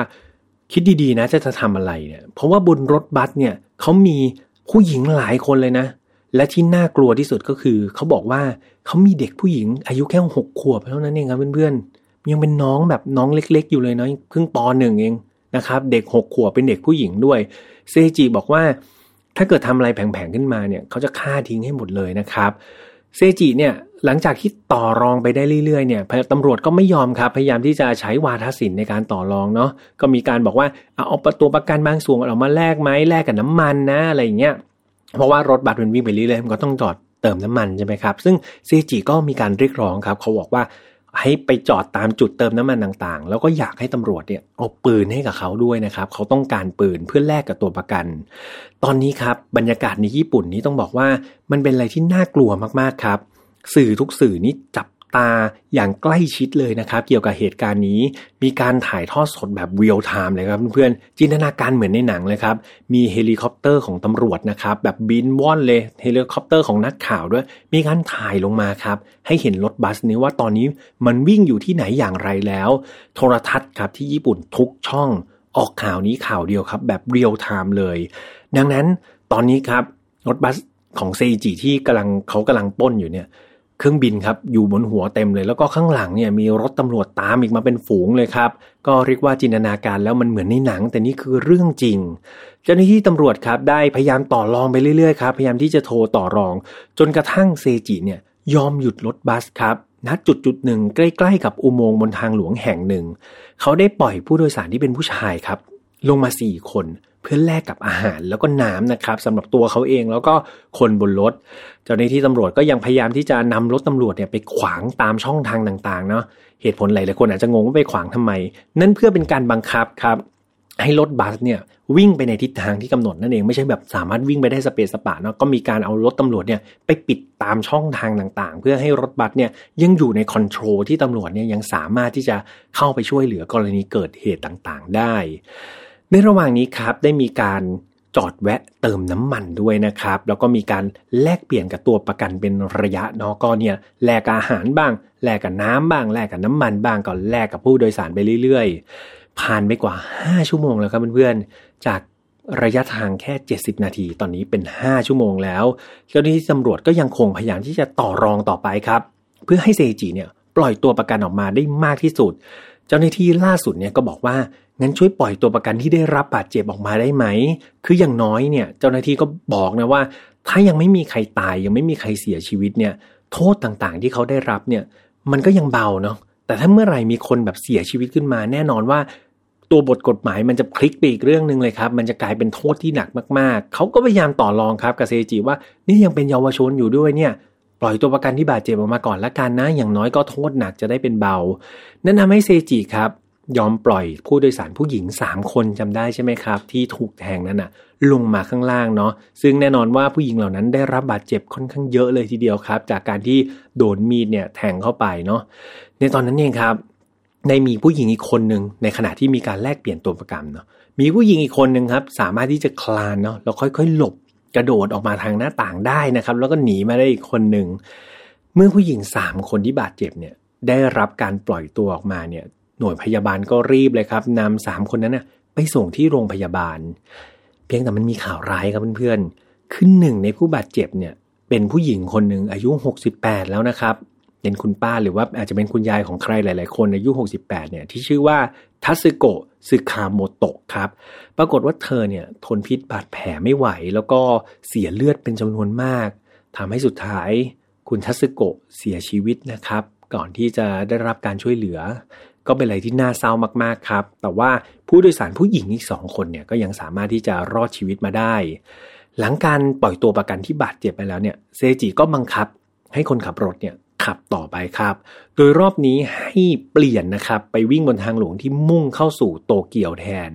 [0.72, 4.18] คิดดีๆนะจะจะทำอะไรเนี่ย เพราะว่าบนรถบัสเนี่ยเขามี
[4.70, 5.86] ผู้หญิงหลายคนเลยนะ
[6.36, 8.42] และที่น่ากลัวที่สุดก็คือเขาบอกว่า
[8.86, 11.99] เขามีเด็กผู้หญิงอายุแค่หกขวบเท่านั้นเองครับเพื่อนๆ
[12.32, 15.16] ยังเป็นน้องแบบน้องเล็ก ๆ อยู่เลยเนาะเพิ่งปหนึ่งเอง
[15.56, 17.40] นะครับเด็กหกขวบเป็นเด็กผู้หญิงด้วย
[17.92, 18.62] เซจิบอกว่า
[19.38, 22.52] ถ้าเกิดทำอะไรแผลงๆขึ้นมาเนี่ยเขาจะฆ่าทิ้งให้หมดเลยนะครับ
[23.18, 23.74] เซจิเนี่ย
[24.06, 29.70] หลังจากที่ต่อรองไปได้เรื่อยๆเนี่ยตำรวจก็ไม่ยอมครับ พยายามที่จะใช้วาทศิลป์ในการต่อรองเนาะ
[30.02, 34.54] ก็มีการบอกว่าเอาตัวประกันบางส่วนออกมาแลกไหมแลกกับน้ำมันนะอะไรอย่างเงี้ย
[35.16, 38.36] เพราะว่ารถบัสมันวิ่งไปเรื่อยๆมันก็ต้องจอดเติมน้ำมันใช่ไหมครับ ซึ่ง
[38.68, 40.64] เซจิก็มีการเรียกร้องครับ เขาบอกว่า
[41.22, 48.06] ให้ไปจอดตามจุดเติมน้ำมันต่างๆ แล้วก็อยากให้ตำรวจเนี่ยเอาปืนให้กับเขาด้วยนะครับ เขาต้องการปืนเพื่อแลกกับตัวประกัน
[48.84, 51.08] ตอนนี้ครับบรรยากาศในญี่ปุ่นนี้ต้องบอกว่า
[51.52, 53.20] มันเป็นอะไรที่น่ากลัวมากๆครับ
[53.76, 55.30] สื่อทุกสื่อนี้จับ ตา
[55.74, 58.02] อย่างใกล้ชิดเลยนะครับ เกี่ยวกับเหตุการณ์นี้
[58.44, 62.56] มีการถ่ายทอดสดแบบ real time เลยครับเพื่อนๆจินตนาการเหมือนในหนังเลยครับ
[62.94, 70.66] มีเฮลิคอปเตอร์ของตำรวจนะครับ แบบบินว่อนเลยเฮลิคอปเตอร์ของนักข่าวด้วย มีการถ่ายลงมาครับ ให้เห็นรถบัสนี้ว่าตอนนี้
[71.06, 72.70] มันวิ่งอยู่ที่ไหนอย่างไรแล้ว
[73.16, 75.10] โทรทัศน์ครับที่ญี่ปุ่นทุกช่อง
[75.58, 77.98] ออกข่าวนี้ข่าวเดียวครับ แบบ real time เลย
[78.58, 78.86] ดังนั้น
[79.32, 79.84] ตอนนี้ครับ
[80.28, 80.58] รถบัส
[81.00, 83.28] ของเซจิที่กำลังเขากำลังปล้นอยู่เนี่ย
[83.80, 88.52] เครื่องบินครับอยู่บนหัวเต็มเลย แล้วก็ข้างหลังเนี่ยมีรถตำรวจตามอีกมาเป็นฝูงเลยครับ
[88.88, 92.00] ก็เรียกว่าจินตนาการแล้วมันเหมือนในหนัง แต่นี่คือเรื่องจริง
[92.64, 96.56] เจ้าหน้าที่ตำรวจครับได้พยายามต่อรองไปเรื่อยๆครับพยายามที่จะโทรต่อรอง
[97.00, 98.20] จนกระทั่งเซจิเนี่ย
[98.54, 99.76] ยอมหยุดรถบัสครับ
[100.08, 103.06] ณจุดจุดหนึ่งใกล้ๆกับอุโมงค์บนทางหลวงแห่งหนึ่ง
[103.62, 105.60] เขาได้ปล่อยผู้โดยสารที่เป็นผู้ชายครับ
[106.10, 106.86] ลงมาสี่คน
[107.22, 110.34] เพื่อแลกกับอาหารแล้วก็น้ำนะครับสำหรับตัวเขาเองแล้วก็
[110.80, 111.34] คนบนรถ
[111.86, 116.24] เจ้าหน้าที่ตำรวจก็ยังพยายามที่จะนำรถตำรวจเนี่ยไปขวางตามช่องทางต่างๆเนาะ
[116.62, 118.32] เหตุผลหลายๆคนอาจจะงงว่าไปขวางทำไม
[118.80, 120.18] นั่นเพื่อเป็นการบังคับครับ
[120.84, 121.60] ให้รถบัสเนี่ย
[121.98, 129.50] วิ่งไปในทิศทางที่กำหนดนั่นเองไม่ใช่แบบสามารถวิ่งไปได้สเปซสปะเนาะก็มีการเอารถตำรวจเนี่ยไปปิดตามช่องทางต่างๆ เพื่อให้รถบัสเนี่ย
[129.82, 132.36] ยังอยู่ในคอนโทรลที่ตำรวจเนี่ยยังสามารถที่จะ
[132.76, 135.16] เข้าไปช่วยเหลือกรณีเกิดเหตุต่างๆ ได้
[136.12, 137.62] ในระหว่างนี้ครับได้มีการ
[138.16, 140.84] จอดแวะเติมน้ำมันด้วยนะครับ แล้วก็มีการ
[141.22, 144.92] แลกเปลี่ยนกับตัวประกันเป็นระยะเนาะก็เนี่ยแลกกับอาหารบ้าง
[145.24, 152.00] แลกกับน้ำบ้าง แลกกับน้ำมันบ้างก็แลกกับผู้โดยสารไปเรื่อยๆ ผ่านไปกว่า 5 ชั่วโมงแล้วครับเพื่อนๆ จาก
[152.64, 155.66] ระยะทางแค่ 70 นาที ตอนนี้เป็น 5 ชั่วโมงแล้ว
[156.10, 159.02] เจ้าหน้าที่ตำรวจก็ยังคงพยายามที่จะต่อรองต่อไปครับ
[159.46, 162.34] เพื่อให้เซจิเนี่ยปล่อยตัวประกันออกมาได้มากที่สุด
[162.90, 164.36] เจ้าหน้าที่ล่าสุดเนี่ยก็บอกว่า
[164.82, 167.26] งั้นช่วยปล่อยตัวประกันที่ได้รับบาดเจ็บออกมาได้ไหม
[167.86, 170.02] คืออย่างน้อยเนี่ยเจ้าหน้าที่ก็บอกนะว่า
[170.48, 172.94] ถ้ายังไม่มีใครตายยังไม่มีใครเสียชีวิตเนี่ย
[173.34, 174.84] โทษต่างๆ ที่เขาได้รับเนี่ย
[175.32, 179.00] มันก็ยังเบาเนาะแต่ถ้าเมื่อไหร่มีคนแบบเสียชีวิตขึ้นมา แน่นอนว่า
[179.72, 185.56] ตัวบทกฎหมายมันจะพลิกไปอีกเรื่องหนึ่งเลยครับ มันจะกลายเป็นโทษที่หนักมากๆ เขาก็พยายามต่อรองครับกับเซจิว่า
[185.88, 187.32] นี่ยังเป็นเยาวชนอยู่ด้วยเนี่ย
[187.82, 191.38] ปล่อยตัวประกันที่บาดเจ็บออกมาก่อนละกันนะ อย่างน้อยก็โทษหนักจะได้เป็นเบา
[192.06, 193.10] นั่นทำให้เซจิครับ
[193.58, 197.70] ยอมปล่อยผู้โดยสารผู้หญิง 3 คนจำได้ใช่ไหมครับ ที่ถูกแทงนั้นนะ
[198.12, 199.12] ลงมาข้างล่างเนาะ
[199.42, 203.38] ซึ่งแน่นอนว่าผู้หญิงเหล่านั้นได้รับบาดเจ็บค่อนข้างเยอะเลยทีเดียวครับ จากการที่
[203.78, 205.42] โดนมีดเนี่ยแทงเข้าไปเนาะ
[206.00, 206.76] ในตอนนั้นเองครับ
[207.48, 210.66] ในมีผู้หญิงอีกคนหนึ่งในขณะที่มีการแลกเปลี่ยนตัวประกันเนาะ
[211.00, 214.16] มีผู้หญิงอีกคนหนึ่งครับ สามารถที่จะคลานเนาะแล้วค่อยๆ หลบ
[214.56, 217.68] กระโดดออกมาทางหน้าต่างได้นะครับ แล้วก็หนีมาได้อีกคนหนึ่ง
[218.56, 220.34] เมื่อผู้หญิงสามคนที่บาดเจ็บเนี่ย
[220.68, 222.46] ได้รับการปล่อยตัวออกมาเนี่ย
[222.80, 226.80] หน่วยพยาบาลก็รีบเลยครับนำสามคนนั้นนะไปส่งที่โรงพยาบาล
[227.68, 231.14] เพียงแต่มันมีข่าวร้ายครับเพื่อนๆขึ้นหนึ่งในผู้บาดเจ็บเนี่ย
[231.50, 232.70] เป็นผู้หญิงคนหนึ่งอายุ
[233.12, 233.96] 68 แล้วนะครับ
[234.42, 237.10] เป็นคุณป้าหรือว่าอาจจะเป็นคุณยายของใครหลาย ๆ คนอายุ
[237.42, 238.38] 68 เนี่ยที่ชื่อว่า
[238.84, 240.90] ทัสึโกะซึคาโมโตะครับ
[241.38, 244.22] ปรากฏว่าเธอเนี่ยทนพิษบาดแผลไม่ไหว แล้วก็
[244.68, 246.10] เสียเลือดเป็นจำนวนมาก
[246.58, 247.32] ทำให้สุดท้าย
[247.90, 251.80] คุณทัสึโกะเสียชีวิตนะครับ ก่อนที่จะได้รับการช่วยเหลือ
[252.48, 253.32] ก็เป็นอะไรที่น่าเศร้า
[253.64, 254.52] มาก ๆ ครับ แต่ว่า
[254.88, 258.36] ผู้โดยสารผู้หญิงอีกสองคนเนี่ยก็ยังสามารถที่จะรอดชีวิตมาได้
[259.20, 262.48] หลังการปล่อยตัวประกันที่บาดเจ็บไปแล้วเนี่ยเซจิก็บังคับ
[262.94, 264.96] ให้คนขับรถเนี่ย ขับต่อไปครับ
[265.36, 270.32] โดยรอบนี้ให้เปลี่ยนนะครับไปวิ่งบนทางหลวงที่มุ่งเข้าสู่โตเกียวแทน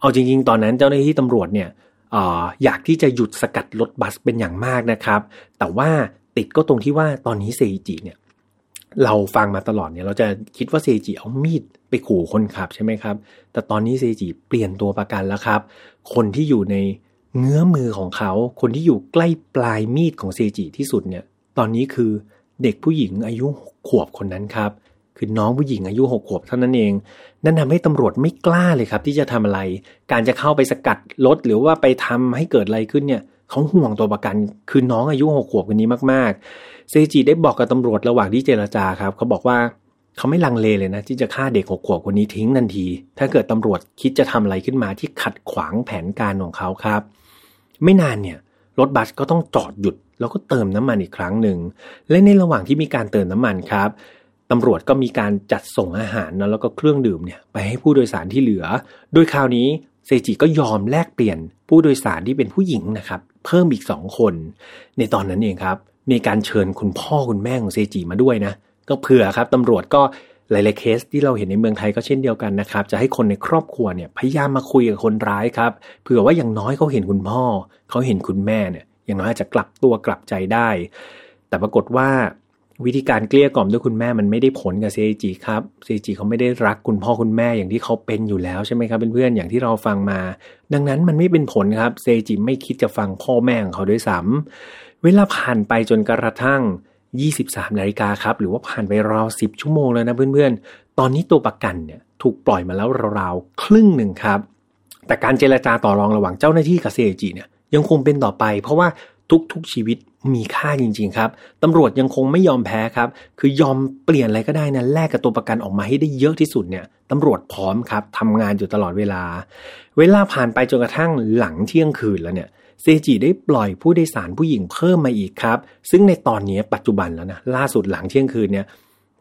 [0.00, 1.68] เอาจริง ๆ ตอนนั้นเจ้าหน้าที่ตำรวจเนี่ย
[2.14, 2.16] อ
[2.64, 5.20] อยากที่จะหยุดสกัดรถบัสเป็นอย่างมากนะครับ
[5.58, 5.90] แต่ว่า
[6.36, 8.16] ติดก็ตรงที่ว่าตอนนี้เซจิเนี่ย
[9.04, 13.16] เราฟังมาตลอดเนี่ยเราจะคิดว่าเซจิเอามีดไปขู่คนขับใช่ไหมครับ
[13.52, 15.60] แต่ตอนนี้เซจิเปลี่ยนตัวประกันแล้วครับ
[16.14, 16.76] คนที่อยู่ใน
[17.38, 21.24] เงื้อมือของเขา คนที่อยู่ใกล้ปลายมีดของเซจิที่สุดเนี่ย
[21.58, 22.10] ตอนนี้คือ
[22.62, 23.46] เด็กผู้หญิงอายุ
[23.88, 24.70] ขวบคนนั้นครับ
[25.16, 26.92] คือน้องผู้หญิงอายุหกขวบเท่านั้นเอง
[27.44, 29.60] นั่นทำให้ตำรวจไม่กล้าเลยครับ ที่จะทำอะไร
[30.12, 34.36] การจะเข้าไปสกัดรถหรือว่าไปทำให้เกิดอะไรขึ้นเนี่ยเขาห่วงตัวประกัน
[34.70, 39.58] คือน้องอายุหกขวบคนนี้มากๆ เซจิได้บอกกับตำรวจระหว่างที่เจรจาครับเขาบอกว่า
[40.16, 42.86] เขาไม่ลังเลเลยนะ ที่จะฆ่าเด็กหกขวบคนนี้ทิ้งทันที
[43.18, 47.02] ถ้าเกิดตำรวจคิดจะทำอะไรขึ้นมาที่ขัดขวางแผนการของเขาครับ
[47.84, 48.38] ไม่นานเนี่ย
[48.78, 51.58] รถบัสก็ต้องจอดหยุด แล้วก็เติมน้ำมันอีกครั้งหนึ่ง
[52.10, 53.90] และในระหว่างที่มีการเติมน้ำมันครับ
[54.50, 58.64] ตำรวจก็มีการจัดส่งอาหารนะแล้วก็เครื่องดื่มเนี่ยไปให้ผู้โดยสารที่เหลือ
[59.14, 59.66] โดยคราวนี้
[60.06, 64.34] เซจิก็ยอมแลกเปลี่ยนผู้โดยสารที่เป็นผู้หญิงนะครับ เพิ่มอีกสองคน
[64.98, 65.76] ในตอนนั้นเองครับ
[66.10, 68.52] มีการเชิญคุณพ่อคุณแม่ของเซจิมาด้วยนะ
[68.88, 70.02] ก็เผื่อครับตำรวจก็
[70.50, 77.44] หลายๆเคสที่เราเห็นในเมืองไทยก็เช่นเดียวกันนะครับ จะให้คนในครอบครัวเนี่ยพยายามมาคุยกับคนร้ายครับเผื่อว่าอย่างน้อยเขาเห็นคุณพ่อ
[77.90, 80.68] เขาเห็นคุณแม่เนี่ยอย่างน้อยอาจจะกลับตัวกลับใจได้
[81.48, 82.08] แต่ปรากฏว่า
[82.84, 90.20] วิธีการเกลี้ยกล่อมด้วยคุณแม่มันไม่ได้ผลกับเซจิครับเซจิเขาไม่ได้รักคุณพ่อคุณแม่อย่างที่เขาเป็นอยู่แล้วใช่ไหมครับเพื่อนๆอย่างที่เราฟังมา
[90.72, 96.62] ดังนั้นมันไม่เป็นผลครับเซจิไม่คิดจะฟังพ่อแม่ของเขาด้วยซ้ำเวลาผ่านไปจนกระทั่ง
[97.22, 104.40] 23นาฬิกาครับ หรือว่าผ่านไปราว10 ชั่วโมงแล้วนะเพื่อนๆ ตอนนี้ตัวประกันเนี่ยถูกปล่อยมาแล้วราวๆครึ่งหนึ่งครับ
[105.06, 108.88] แต่การเจรจาต่อรองระหว่างเจ้าหน้าที่กับเซจิเนี่ยยังคงเป็นต่อไป เพราะว่า
[109.52, 109.98] ทุกๆชีวิต
[110.34, 111.30] มีค่าจริง ๆ ครับ
[111.62, 119.22] ตำรวจยังคงไม่ยอมแพ้ครับ คือยอมเปลี่ยนอะไรก็ได้นะแลกกับตัวประกันออกมาให้ได้เยอะที่สุดเนี่ยตำรวจพร้อมครับทำงานอยู่ตลอดเวลา
[119.98, 122.48] เวลาผ่านไปจนกระทั่งหลังเที่ยงคืนแล้วเนี่ย
[122.82, 125.58] เซจิได้ปล่อยผู้โดยสารผู้หญิงเพิ่มมาอีกครับ
[125.90, 128.66] ซึ่งในตอนนี้ปัจจุบันแล้วนะล่าสุดหลังเที่ยงคืนเนี่ย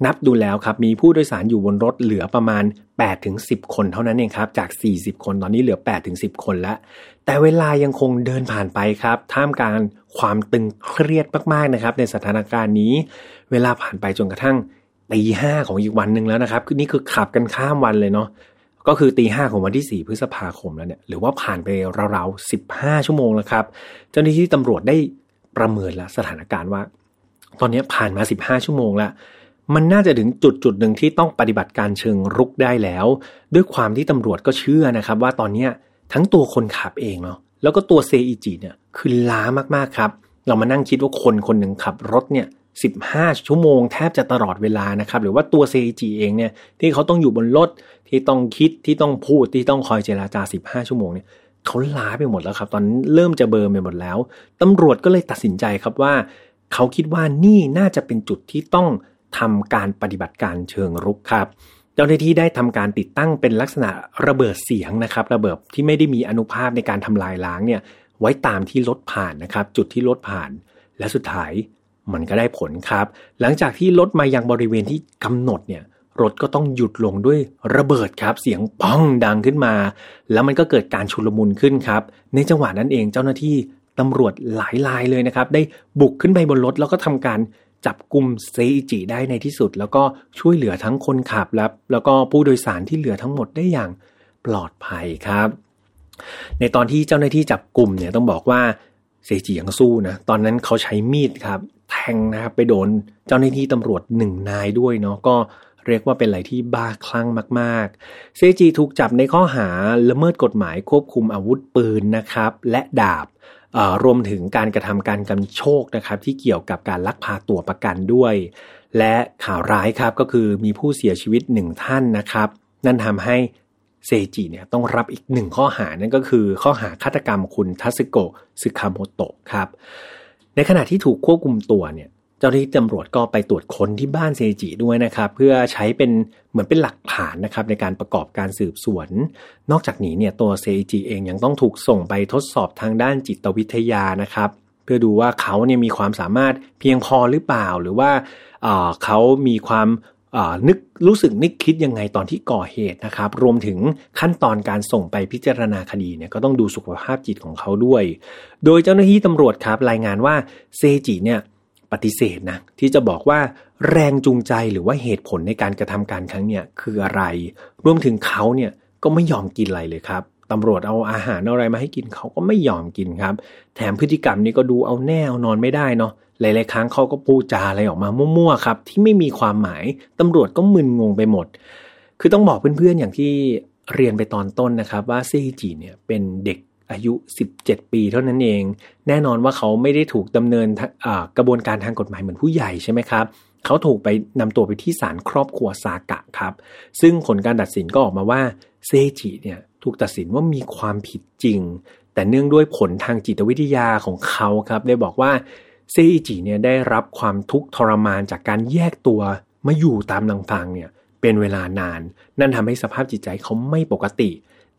[0.06, 2.64] นับดูแล้วครับมีผู้โดยสารอยู่บนรถเหลือประมาณ
[2.96, 6.78] 8ถึง10 คนเท่านั้นเองครับจาก 40 คนตอนนี้เหลือ8ถึง10 คนแล้ว
[7.26, 9.80] แต่เวลายังคงเดินผ่านไปครับ ท่ามกลาง
[10.18, 12.94] ความตึงเครียดมากๆนะครับ ในสถานการณ์นี้
[13.52, 14.58] เวลาผ่านไปจนกระทั่ง
[15.12, 18.28] ตีห้าของอีกวันหนึ่งแล้วนะครับคือนี่คือขับกันข้ามวันเลยเนาะ
[18.88, 21.70] ก็คือตีห้าของวันที่ 4 พฤษภาคมแล้วเนี่ยหรือว่าผ่านไป
[22.16, 23.66] ราวๆ15ชั่วโมงแล้วครับ
[24.12, 24.96] เจ้าหน้าที่ตำรวจได้
[25.58, 26.82] ประเมินแล้วสถานการณ์ว่า
[27.60, 29.12] ตอนนี้ผ่านมา15ชั่วโมงแล้ว
[29.76, 33.06] มันน่าจะถึงจุดจุดหนึ่งที่ต้องปฏิบัติการเชิงรุกได้แล้ว
[33.54, 35.68] ด้วยความที่ตำรวจก็เชื่อนะครับ ว่าตอนนี้
[36.14, 39.42] ทั้งตัวคนขับเองเนาะแล้วก็ตัวเซอิจิเนี่ยคือล้า
[39.76, 40.12] มากๆครับ
[40.48, 42.48] เรามานั่งคิดว่าคนคนหนึ่งขับรถเนี่ย
[42.84, 47.70] สิบห้าชั่วโมงแทบจะตลอดเวลานะครับ หรือว่าตัวเซอิจิเองเนี่ยที่เขาต้องอยู่บนรถ
[48.16, 51.28] ที่ต้องคิดที่ต้องพูดที่ต้องคอยเจราจาสิบห้าชั่วโมงเนี่ย
[51.66, 54.18] เขาล้าไปหมดแล้วครับ ตอนนเริ่มจะเบอร์ไปหมดแล้ว
[54.62, 56.14] ตำรวจก็เลยตัดสินใจครับว่า
[56.74, 58.88] เขาคิดว่านี่น่าจะเป็นจุดที่ต้อง
[59.40, 61.48] ทำการปฏิบัติการเชิงรุกครับ
[61.96, 63.90] เจ้าหน้าที่ได้ทำการติดตั้งเป็นลักษณะ
[64.28, 67.82] ระเบิดเสียงนะครับ ระเบิดที่ไม่ได้มีอนุภาพในการทำลายล้างเนี่ย
[68.20, 70.52] ไว้ตามที่รถผ่านนะครับ จุดที่รถผ่าน
[71.00, 71.52] และสุดท้าย
[72.14, 73.06] มันก็ได้ผลครับ
[73.42, 75.84] หลังจากที่รถมายังบริเวณที่กำหนดเนี่ย
[76.22, 77.40] รถก็ต้องหยุดลงด้วย
[77.76, 79.74] ระเบิดครับ เสียงป้องดังขึ้นมา
[80.32, 82.02] แล้วมันก็เกิดการชุลมุนขึ้นครับ
[82.36, 83.56] ในจังหวะนั้นเองเจ้าหน้าที่
[84.00, 85.62] ตำรวจหลายรายเลยนะครับ ได้
[86.00, 87.40] บุกขึ้นไปบนรถแล้วก็ทำการ
[87.86, 90.04] จับกลุ่มเซอิจิได้ในที่สุด แล้วก็
[90.40, 93.90] ช่วยเหลือทั้งคนขับและแล้วก็ผู้โดยสารที่เหลือทั้งหมดได้อย่าง
[94.46, 95.48] ปลอดภัยครับ
[96.60, 98.62] ในตอนที่เจ้าหน้าที่จับกลุ่มเนี่ยต้องบอกว่า
[99.26, 101.60] เซจิยังสู้นะตอนนั้นเขาใช้มีดครับ
[101.92, 102.88] แทงนะครับไปโดน
[103.28, 105.36] เจ้าหน้าที่ตำรวจหนึ่งนายด้วยเนาะก็
[105.90, 107.28] เรียกว่าเป็นอะไรที่บ้าคลั่ง
[107.60, 109.68] มากๆ เซจิถูกจับในข้อหา
[110.10, 113.28] ละเมิดกฎหมายควบคุมอาวุธปืนนะครับ และดาบ
[114.04, 118.36] รวมถึงการกระทำการกันโชคนะครับ ที่เกี่ยวกับการลักพาตัวประกันด้วย
[118.98, 119.16] และ
[119.46, 122.50] ข่าวร้ายครับก็คือมีผู้เสียชีวิตหนึ่งท่านนะครับ
[122.86, 123.38] นั่นทำให้
[124.08, 129.68] เซจิเนี่ยต้องรับอีกหนึ่งข้อหานั่นก็คือข้อหาฆาตกรรมคุณทัสโกะซึคาโมโตะครับ
[130.56, 132.10] ในขณะที่ถูกควบคุมตัวเนี่ย
[132.46, 136.12] จ้าหน้าที่ตำรวจก็ไปตรวจค้นที่บ้านเซจิด้วยนะครับ เพื่อใช้เป็น
[136.52, 139.10] เหมือนเป็นหลักฐานนะครับในการประกอบการสืบสวน
[139.72, 144.50] นอกจากนี้เนี่ยตัวเซจิเองยังต้องถูกส่งไปทดสอบทางด้านจิตวิทยานะครับ
[144.84, 148.12] เพื่อดูว่าเขาเนี่ยมีความสามารถเพียงพอหรือเปล่า หรือว่า
[149.04, 149.88] เขามีความ
[150.68, 150.78] นึก
[151.08, 153.78] รู้สึกนึกคิดยังไงตอนที่ก่อเหตุนะครับ รวมถึง
[154.20, 158.04] ขั้นตอนการส่งไปพิจารณาคดีเนี่ยก็ต้องดูสุขภาพจิตของเขาด้วย
[158.66, 160.36] โดยเจ้าหน้าที่ตำรวจครับรายงานว่า
[160.78, 161.40] เซจิเนี่ย
[161.94, 163.40] ปฏิเสธนะที่จะบอกว่า
[163.90, 167.22] แรงจูงใจหรือว่าเหตุผลในการกระทำการครั้งเนี้ยคืออะไร
[167.86, 168.72] รวมถึงเขาเนี่ย
[169.04, 173.34] ก็ไม่ยอมกินอะไรเลยครับตำรวจเอาอาหารอะไรมาให้กินเขาก็ไม่ยอมกินครับ
[173.76, 179.84] แถมพฤติกรรมนี้ก็ดูเอาแน่เอานอนไม่ได้เนาะหลาย ๆ ครั้งเขาก็พูดจาอะไรออกมามั่ว ๆ ครับ ที่ไม่มีความหมาย
[180.20, 181.48] ตำรวจก็มึนงงไปหมด
[182.20, 183.32] คือต้องบอกเพื่อน ๆ อย่างที่
[183.96, 186.60] เรียนไปตอนต้นนะครับว่าซีจีเนี่ยเป็นเด็ก
[186.92, 187.14] อายุ
[187.54, 188.64] 17 ปีเท่านั้นเอง
[189.08, 190.68] แน่นอนว่าเขาไม่ได้ถูกดำเนิน
[191.38, 193.26] กระบวนการทางกฎหมายเหมือนผู้ใหญ่ใช่ไหมครับ
[193.66, 194.08] เขาถูกไป
[194.40, 196.54] นำตัวไปที่ศาลครอบครัวซากะครับ
[197.02, 198.42] ซึ่งผลการตัดสินก็ออกมาว่า
[198.88, 201.60] เซจิเนี่ยถูกตัดสินว่ามีความผิดจริง
[202.14, 205.32] แต่เนื่องด้วยผลทางจิตวิทยาของเขาครับ ได้บอกว่า
[205.92, 209.22] เซจิเนี่ยได้รับความทุกข์ทรมานจากการแยกตัว
[209.68, 210.90] มาอยู่ตามลำพังเนี่ย
[211.22, 212.02] เป็นเวลานาน
[212.40, 214.30] นั่นทำให้สภาพจิตใจเขาไม่ปกติ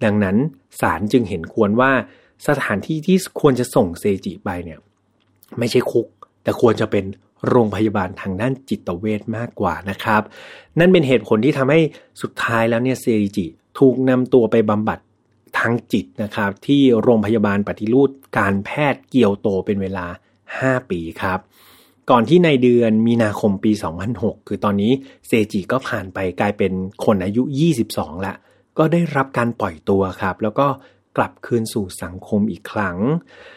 [0.05, 0.37] ดังนั้น
[0.81, 1.93] ศาลจึงเห็นควรว่า
[2.49, 4.79] สถานที่ที่ควรจะส่งเซจิไปเนี่ย
[5.59, 6.07] ไม่ใช่คุก
[6.43, 7.05] แต่ควรจะเป็น
[7.49, 10.23] โรงพยาบาลทางด้านจิตเวชมากกว่านะครับ
[10.79, 11.81] นั่นเป็นเหตุผลที่ทำให้
[12.23, 13.47] สุดท้ายแล้วเนี่ยเซจิ
[13.79, 14.99] ถูกนำตัวไปบำบัด
[15.59, 20.07] ทางจิตนะครับ ที่โรงพยาบาลปฏิรูปการแพทย์เกียวโตเป็นเวลา
[20.49, 21.39] 5 ปีครับ
[22.11, 23.73] ก่อนที่ในเดือนมีนาคมปี
[24.11, 24.93] 2006 คือตอนนี้
[25.27, 26.73] เซจิก็ผ่านไปกลายเป็น
[27.05, 27.43] คนอายุ
[27.85, 28.35] 22ละ
[28.79, 30.67] ก็ได้รับการปล่อยตัวครับ แล้วก็
[31.17, 32.99] กลับคืนสู่สังคมอีกครั้ง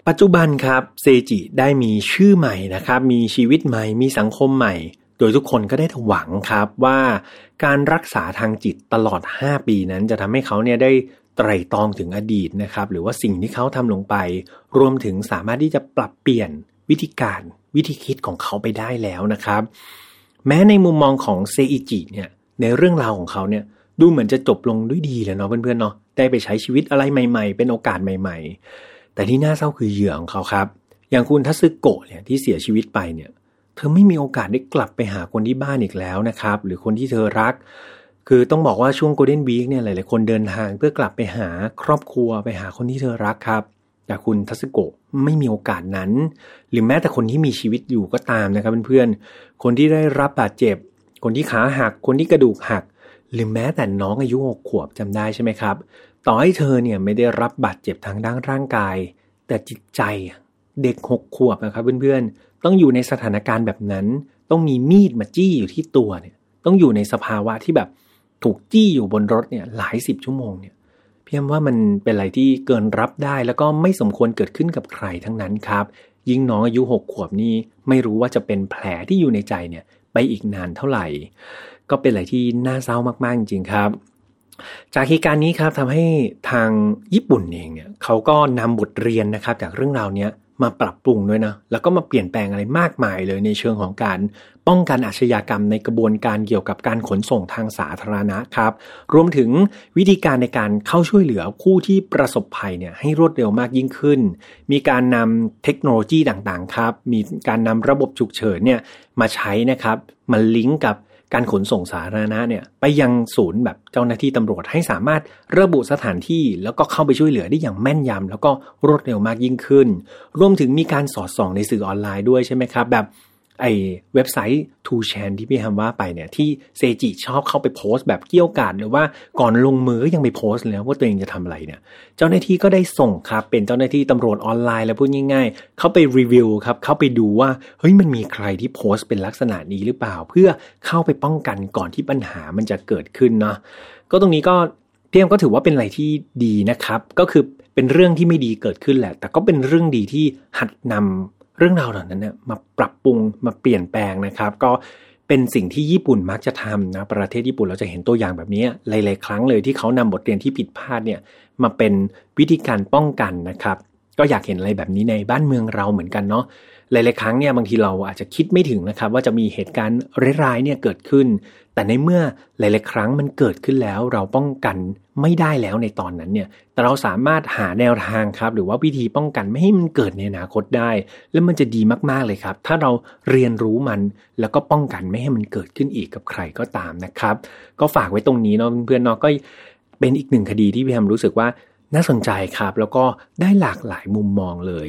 [0.08, 4.75] ปัจจุบันครับเซจิได้มีชื่อใหม่นะครับ มีชีวิตใหม่ มีสังคมใหม่
[5.19, 6.99] โดยทุกคนก็ได้หวังครับว่า
[7.63, 10.91] การรักษาทางจิตตลอด 5 ปีนั้นจะทำให้เขาเนี่ยได้
[11.38, 14.15] ไตรตรองถึงอดีตนะครับ หรือว่าสิ่งที่เขาทำลงไป
[14.77, 16.49] รวมถึงสามารถที่จะปรับเปลี่ยน
[16.89, 17.41] วิธีการ
[17.75, 19.62] วิธีคิดของเขาไปได้แล้วนะครับ
[20.47, 22.30] แม้ในมุมมองของเซอิจิเนี่ย
[22.62, 23.63] ในเรื่องราวของเขาเนี่ย
[24.00, 28.38] ดูเหมือนจะจบลงด้วยดีเลยเนาะเพื่อนๆเนาะได้ไปใช้ชีวิตอะไรใหม่ ๆ เป็นโอกาสใหม่
[28.76, 30.68] ๆ แต่ที่น่าเศร้าคือเหยื่อของเขาครับ
[31.12, 33.30] อย่างคุณทัสึโกะเนี่ยที่เสียชีวิตไปเนี่ย
[33.76, 37.54] เธอไม่มีโอกาสได้กลับไปหาคนที่บ้านอีกแล้วนะครับ หรือคนที่เธอรัก
[38.28, 41.48] คือต้องบอกว่าช่วงโกลเด้นวีคเนี่ยหลายๆคนเดินทางเพื่อกลับไปหา
[41.82, 43.64] ครอบครัวไปหาคนที่เธอรักครับ
[44.08, 44.92] แต่คุณทัสึโกะ
[45.24, 46.12] ไม่มีโอกาสนั้น
[46.72, 50.76] หรือแม้แต่คนที่มีชีวิตอยู่ก็ตามนะครับเพื่อนๆคนที่ได้รับบาดเจ็บ
[51.24, 52.84] คนที่ขาหัก คนที่กระดูกหัก
[53.34, 55.76] หรือแม้แต่น้องอายุหกขวบจำได้ใช่ไหมครับ
[56.28, 58.98] ต่อให้เธอเนี่ยไม่ได้รับบาดเจ็บทางด้านร่างกาย
[59.48, 60.02] แต่จิตใจ
[60.84, 64.06] เด็กหกขวบนะครับเพื่อนๆ ต้องอยู่ในสถานการณ์แบบนั้น
[64.50, 66.36] ต้องมีมีดมาจี้อยู่ที่ตัวเนี่ย
[66.66, 67.90] ต้องอยู่ในสภาวะที่แบบ
[68.44, 70.74] ถูกจี้อยู่บนรถเนี่ยหลายสิบชั่วโมงเนี่ย
[71.26, 75.86] พี่ยมว่ามันเป็นอะไรที่เกินรับได้แล้วก็ไม่สมควรเกิดขึ้นกับใครทั้งนั้นครับ
[76.30, 77.54] ยิ่งน้องอายุหกขวบนี่
[77.88, 81.06] ไม่รู้ว่าจะเป็นแผลที่อยู่ในใจเนี่ยไปอีกนานเท่าไหร่
[81.91, 83.89] ก็เป็นอะไรที่น่าเศร้ามากๆจริงครับ
[84.95, 86.06] จากเหตุการณ์นี้ครับทำให้
[86.52, 86.69] ทาง
[87.13, 90.28] ญี่ปุ่นเองเนี่ยเขาก็นำบทเรียนนะครับ จากเรื่องราวนี้
[90.63, 94.19] มาปรับปรุงด้วยนะแล้วก็มาเปลี่ยนแปลงอะไรมากมายเลยในเชิงของการ
[94.67, 98.73] ป้องกันอาชญากรรมในกระบวนการเกี่ยวกับการขนส่งทางสาธารณะครับ
[99.13, 99.50] รวมถึง
[99.97, 104.19] วิธีการในการเข้าช่วยเหลือผู้ที่ประสบภัยเนี่ยให้รวดเร็วมากยิ่งขึ้น
[104.71, 108.80] มีการนำเทคโนโลยีต่างๆครับ มีการนำระบบฉุกเฉินเนี่ย
[109.19, 109.97] มาใช้นะครับ
[110.32, 110.95] มาลิงก์กับ
[111.34, 115.22] การขนส่งสาธารณะเนี่ยไปยังศูนย์แบบเจ้าหน้าที่ตำรวจให้สามารถ
[115.60, 118.52] ระบุสถานที่แล้วก็เข้าไปช่วยเหลือได้อย่างแม่นยำแล้วก็
[118.88, 119.88] รวดเร็วมากยิ่งขึ้น
[120.40, 123.06] รวมถึงมีการสอดส่องในสื่อออนไลน์ด้วยใช่ไหมครับ แบบ
[123.62, 123.65] ไอ
[124.15, 129.04] เว็บไซต์ t ูแชนที่พี่ฮัมว่าไปเนี่ยที่เซจิชอบเข้าไปโพสต์แบบเกี่ยวกาดหรือว่า
[129.39, 131.80] ก่อนลงมือก็ยังไปโพสต์เลยว่าตัวเองจะทำอะไรเนี่ย
[132.17, 140.48] เจ้าหน้าที่ก็ได้ส่งครับ เป็นเจ้าหน้าที่ตำรวจออนไลน์แล้วพูดง่ายๆ เข้าไปรีวิวครับ เข้าไปดูว่าเฮ้ยมันมีใครที่โพสต์เป็นลักษณะนี้หรือเปล่า เพื่อ
[140.86, 143.56] เข้าไปป้องกันก่อนที่ปัญหามันจะเกิดขึ้นเนาะ
[144.12, 144.56] ก็ตรงนี้ก็
[145.12, 146.10] พี่เอ็มก็ถือว่าเป็นอะไรที่
[146.43, 147.43] ดีนะครับ ก็คือ
[147.76, 150.26] เป็นเรื่องที่ไม่ดีเกิดขึ้นแหละ แต่ก็เป็นเรื่องดีที่
[150.60, 154.72] หัดนำ เรื่องราวเหล่านั้นเนี่ยมาปรับปรุงมาเปลี่ยนแปลงนะครับ ก็
[155.28, 161.20] เป็นสิ่งที่ญี่ปุ่นมักจะทำนะประเทศญี่ปุ่นเราจะเห็นตัวอย่างแบบนี้หลาย ๆ ครั้งเลยที่เขานำบทเรียนที่ผิดพลาดเนี่ย
[161.63, 161.93] มาเป็น
[162.39, 163.78] วิธีการป้องกันนะครับ
[164.19, 166.45] ก็อยากเห็นอะไรแบบนี้ในบ้านเมืองเราเหมือนกันเนาะ
[166.91, 169.99] หลายๆครั้งเนี่ยบางทีเราอาจจะคิดไม่ถึงนะครับ ว่าจะมีเหตุการณ์
[170.43, 171.27] ร้ายๆเนี่ยเกิดขึ้น
[171.73, 172.21] แต่ในเมื่อ
[172.60, 174.77] หลายๆครั้งมันเกิดขึ้นแล้ว เราป้องกัน
[175.21, 180.91] ไม่ได้แล้วในตอนนั้นเนี่ย แต่เราสามารถหาแนวทางครับ หรือว่าวิธีป้องกันไม่ให้มันเกิดในอนาคตได้
[181.32, 182.91] แล้วมันจะดีมากๆเลยครับ ถ้าเรา
[183.32, 183.99] เรียนรู้มัน
[184.39, 187.36] แล้วก็ป้องกันไม่ให้มันเกิดขึ้นอีกกับใครก็ตามนะครับ
[187.80, 189.27] ก็ฝากไว้ตรงนี้เนาะเพื่อนๆเนาะก็
[189.99, 191.47] เป็นอีกหนึ่งคดีที่พี่แฮมรู้สึกว่า
[191.95, 193.04] น่าสนใจครับ แล้วก็
[193.41, 194.88] ได้หลากหลายมุมมองเลย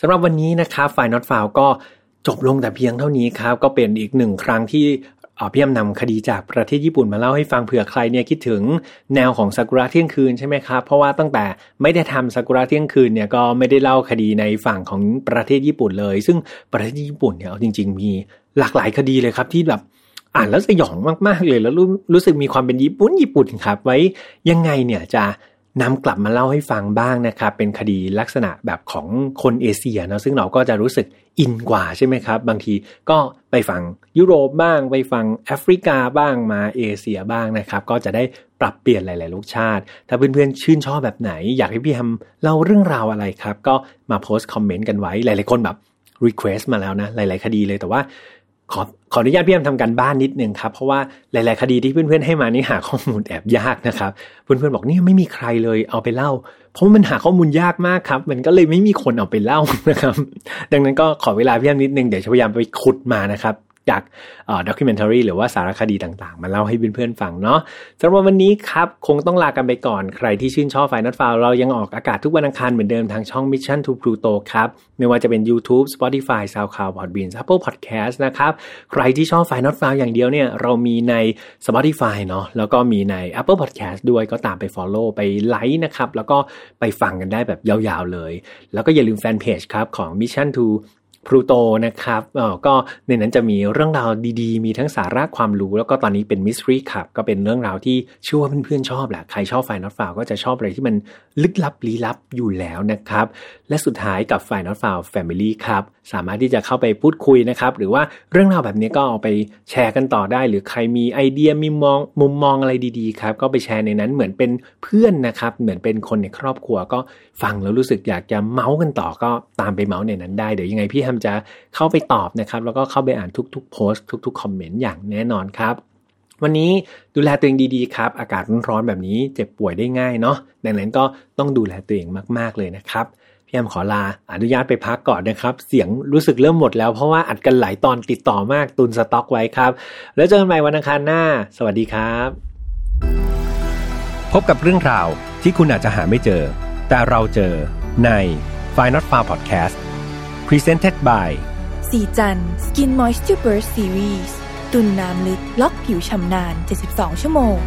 [0.00, 1.68] สำหรับวันนี้นะครับฝ่ายน็อตฟาวก็
[2.26, 4.86] จบลงแต่เพียงเท่านี้ครับ ก็เป็นอีกหนึ่งครั้งที่
[5.52, 8.62] พี่ยมนำคดีจากประเทศญี่ปุ่นมาเล่าให้ฟังเผื่อใครเนี่ยคิดถึง
[9.14, 11.44] แนวของซากุระเที่ยงคืนใช่ไหมครับ เพราะว่าตั้งแต่
[11.82, 16.38] ไม่ได้ทำซากุระเที่ยงคืนเนี่ยก็ไม่ได้เล่าคดีในฝั่งของประเทศญี่ปุ่นเลย ซึ่ง
[16.72, 18.10] ประเทศญี่ปุ่นเนี่ยจริง ๆ มี
[18.58, 19.80] หลากหลายคดีเลยครับที่แบบ
[20.36, 23.96] อ่านแล้วสยองมากๆเลยแล้วรู้รู้สึกมีความเป็นญี่ปุ่นญี่ปุ่นครับ ไว้
[24.50, 25.24] ยังไงเนี่ยจะ
[25.82, 29.06] นำกลับมาเล่าให้ฟังบ้างนะครับ เป็นคดีลักษณะแบบของ
[29.42, 31.06] คนเอเชียนะซึ่งเราก็จะรู้สึก
[31.38, 32.74] อินกว่าใช่ไหมครับ บางที
[33.10, 33.18] ก็
[33.50, 33.82] ไปฟัง
[34.18, 38.22] ยุโรปบ้าง ไปฟังแอฟริกาบ้างมาเอเชียบ้างนะครับ ก็จะได้
[38.60, 43.74] ปรับเปลี่ยนหลาย ๆ รสชาติ ถ้าเพื่อน ๆ ชื่นชอบแบบไหน อยากให้พี่แอมเล่าเรื่องราวอะไรครับ ก็
[44.10, 45.76] มาโพสต์คอมเมนต์กันไว้หลาย ๆ คนแบบ
[46.26, 48.00] request มาแล้วนะ หลาย ๆ คดีเลยแต่ว่า
[48.72, 50.98] ขอขออนุญาตพี่แอมทำการบ้านนิดนึงครับ เพราะว่า
[51.32, 54.10] หลาย ๆ คดีที่เพื่อน ๆ ให้มานี่หาข้อมูลแอบยากนะครับ
[54.42, 56.30] เพื่อน ๆ บอกนี่ไม่มีใครเลยเอาไปเล่า
[56.72, 59.60] เพราะมันหาข้อมูลยากมากครับ มันก็เลยไม่มีคนเอาไปเล่า
[59.90, 60.14] นะครับ
[60.72, 63.54] ดังนั้นก็ขอเวลาพี่แอมนิดนึงเดี๋ยวจะพยายามไปขุดมานะครับ
[63.90, 64.02] จาก
[64.68, 67.60] ด็อกิเมนทารีหรือว่าสารคดีต่างๆ มาเล่าให้เพื่อนๆฟังเนาะ
[68.00, 74.68] สำหรับวันนี้ครับ คงต้องลากันไปก่อนใครที่ชื่นชอบไฟนัทฟาวเรายังออกอากาศทุกวันอังคารเหมือนเดิมทางช่อง Mission to Pluto ครับ
[74.98, 78.52] ไม่ว่าจะเป็น YouTube Spotify SoundCloud Podbean Apple Podcast นะครับ
[78.92, 81.14] ใครที่ชอบ File Not Found อย่างเดียวเนี่ยเรามีใน
[81.66, 86.38] Spotify เนาะแล้วก็มีใน Apple Podcast ด้วยก็ตามไป Follow ไปไลค์นะครับแล้วก็
[86.80, 88.32] ไปฟังกันได้แบบยาวๆเลย
[88.74, 90.66] แล้วก็อย่าลืมแฟนเพจครับของ Mission to
[91.28, 91.52] พลูโต
[91.86, 92.74] นะครับเออก็
[93.06, 94.10] ในนั้นจะมีเรื่องราว
[94.40, 100.94] ดีๆ มีทั้งสาระความรู้ แล้วก็ตอนนี้เป็น mystery ครับก็เป็นเรื่องราวที่เชื่อว่าเพื่อนๆชอบแหละใครชอบ File Not Found ก็จะชอบอะไรที่มัน
[101.42, 103.26] ลึกลับลี้ลับอยู่แล้วนะครับ
[103.68, 105.82] และสุดท้ายกับ File Not Found family ครับ
[106.12, 108.02] สามารถที่จะเข้าไปพูดคุยนะครับ หรือว่า
[108.32, 109.28] เรื่องราวแบบนี้ก็เอาไป
[109.70, 114.50] แชร์กันต่อได้ หรือใครมีไอเดียมีมองมุมมองอะไรดีๆครับ ก็ไปแชร์ในนั้นเหมือนเป็น
[114.82, 116.98] เพื่อนนะครับ เหมือนเป็นคนในครอบครัวก็
[117.42, 119.30] ฟังแล้วรู้สึกอยากจะเมาส์กันต่อก็
[119.60, 121.32] ตามไปเมาส์ในนั้นได้เดี๋ยวยังไงพี่แฮมจะ
[121.74, 125.74] เข้าไปตอบนะครับ แล้วก็เข้าไปอ่านทุกๆโพสต์ทุกๆคอมเมนต์อย่างแน่นอนครับ
[126.42, 126.70] วันนี้
[127.14, 131.04] ดูแลตัวเองดีๆครับ อากาศร้อนๆแบบนี้เจ็บป่วยได้ง่ายเนาะดังนั้นก็
[131.38, 132.06] ต้องดูแลตัวเอง
[132.38, 133.06] มากๆเลยนะครับ
[133.48, 139.70] พี่แอมขอลาอนุญาตไปพักก่อนนะครับ เสียงรู้สึกเริ่มหมดแล้วเพราะว่าอัดกันหลายตอนติดต่อมากตุนสต็อกไว้ครับ
[140.16, 141.22] แล้วเจอกันใหม่วันอังคารหน้า
[141.56, 142.28] สวัสดีครับ
[144.32, 145.08] พบกับเรื่องราว
[145.42, 146.42] ที่คุณอาจจะหาไม่เจอ
[146.88, 147.54] แต่เราเจอ
[148.04, 148.10] ใน
[148.76, 149.76] f i n a l f a r Podcast
[150.48, 151.30] Presented by
[151.90, 154.32] สีจัน Skin Moisture Burst Series
[154.72, 156.54] ตุนน้ำลึกล็อกผิวชำนาน
[156.88, 157.58] 72 ชั่วโมง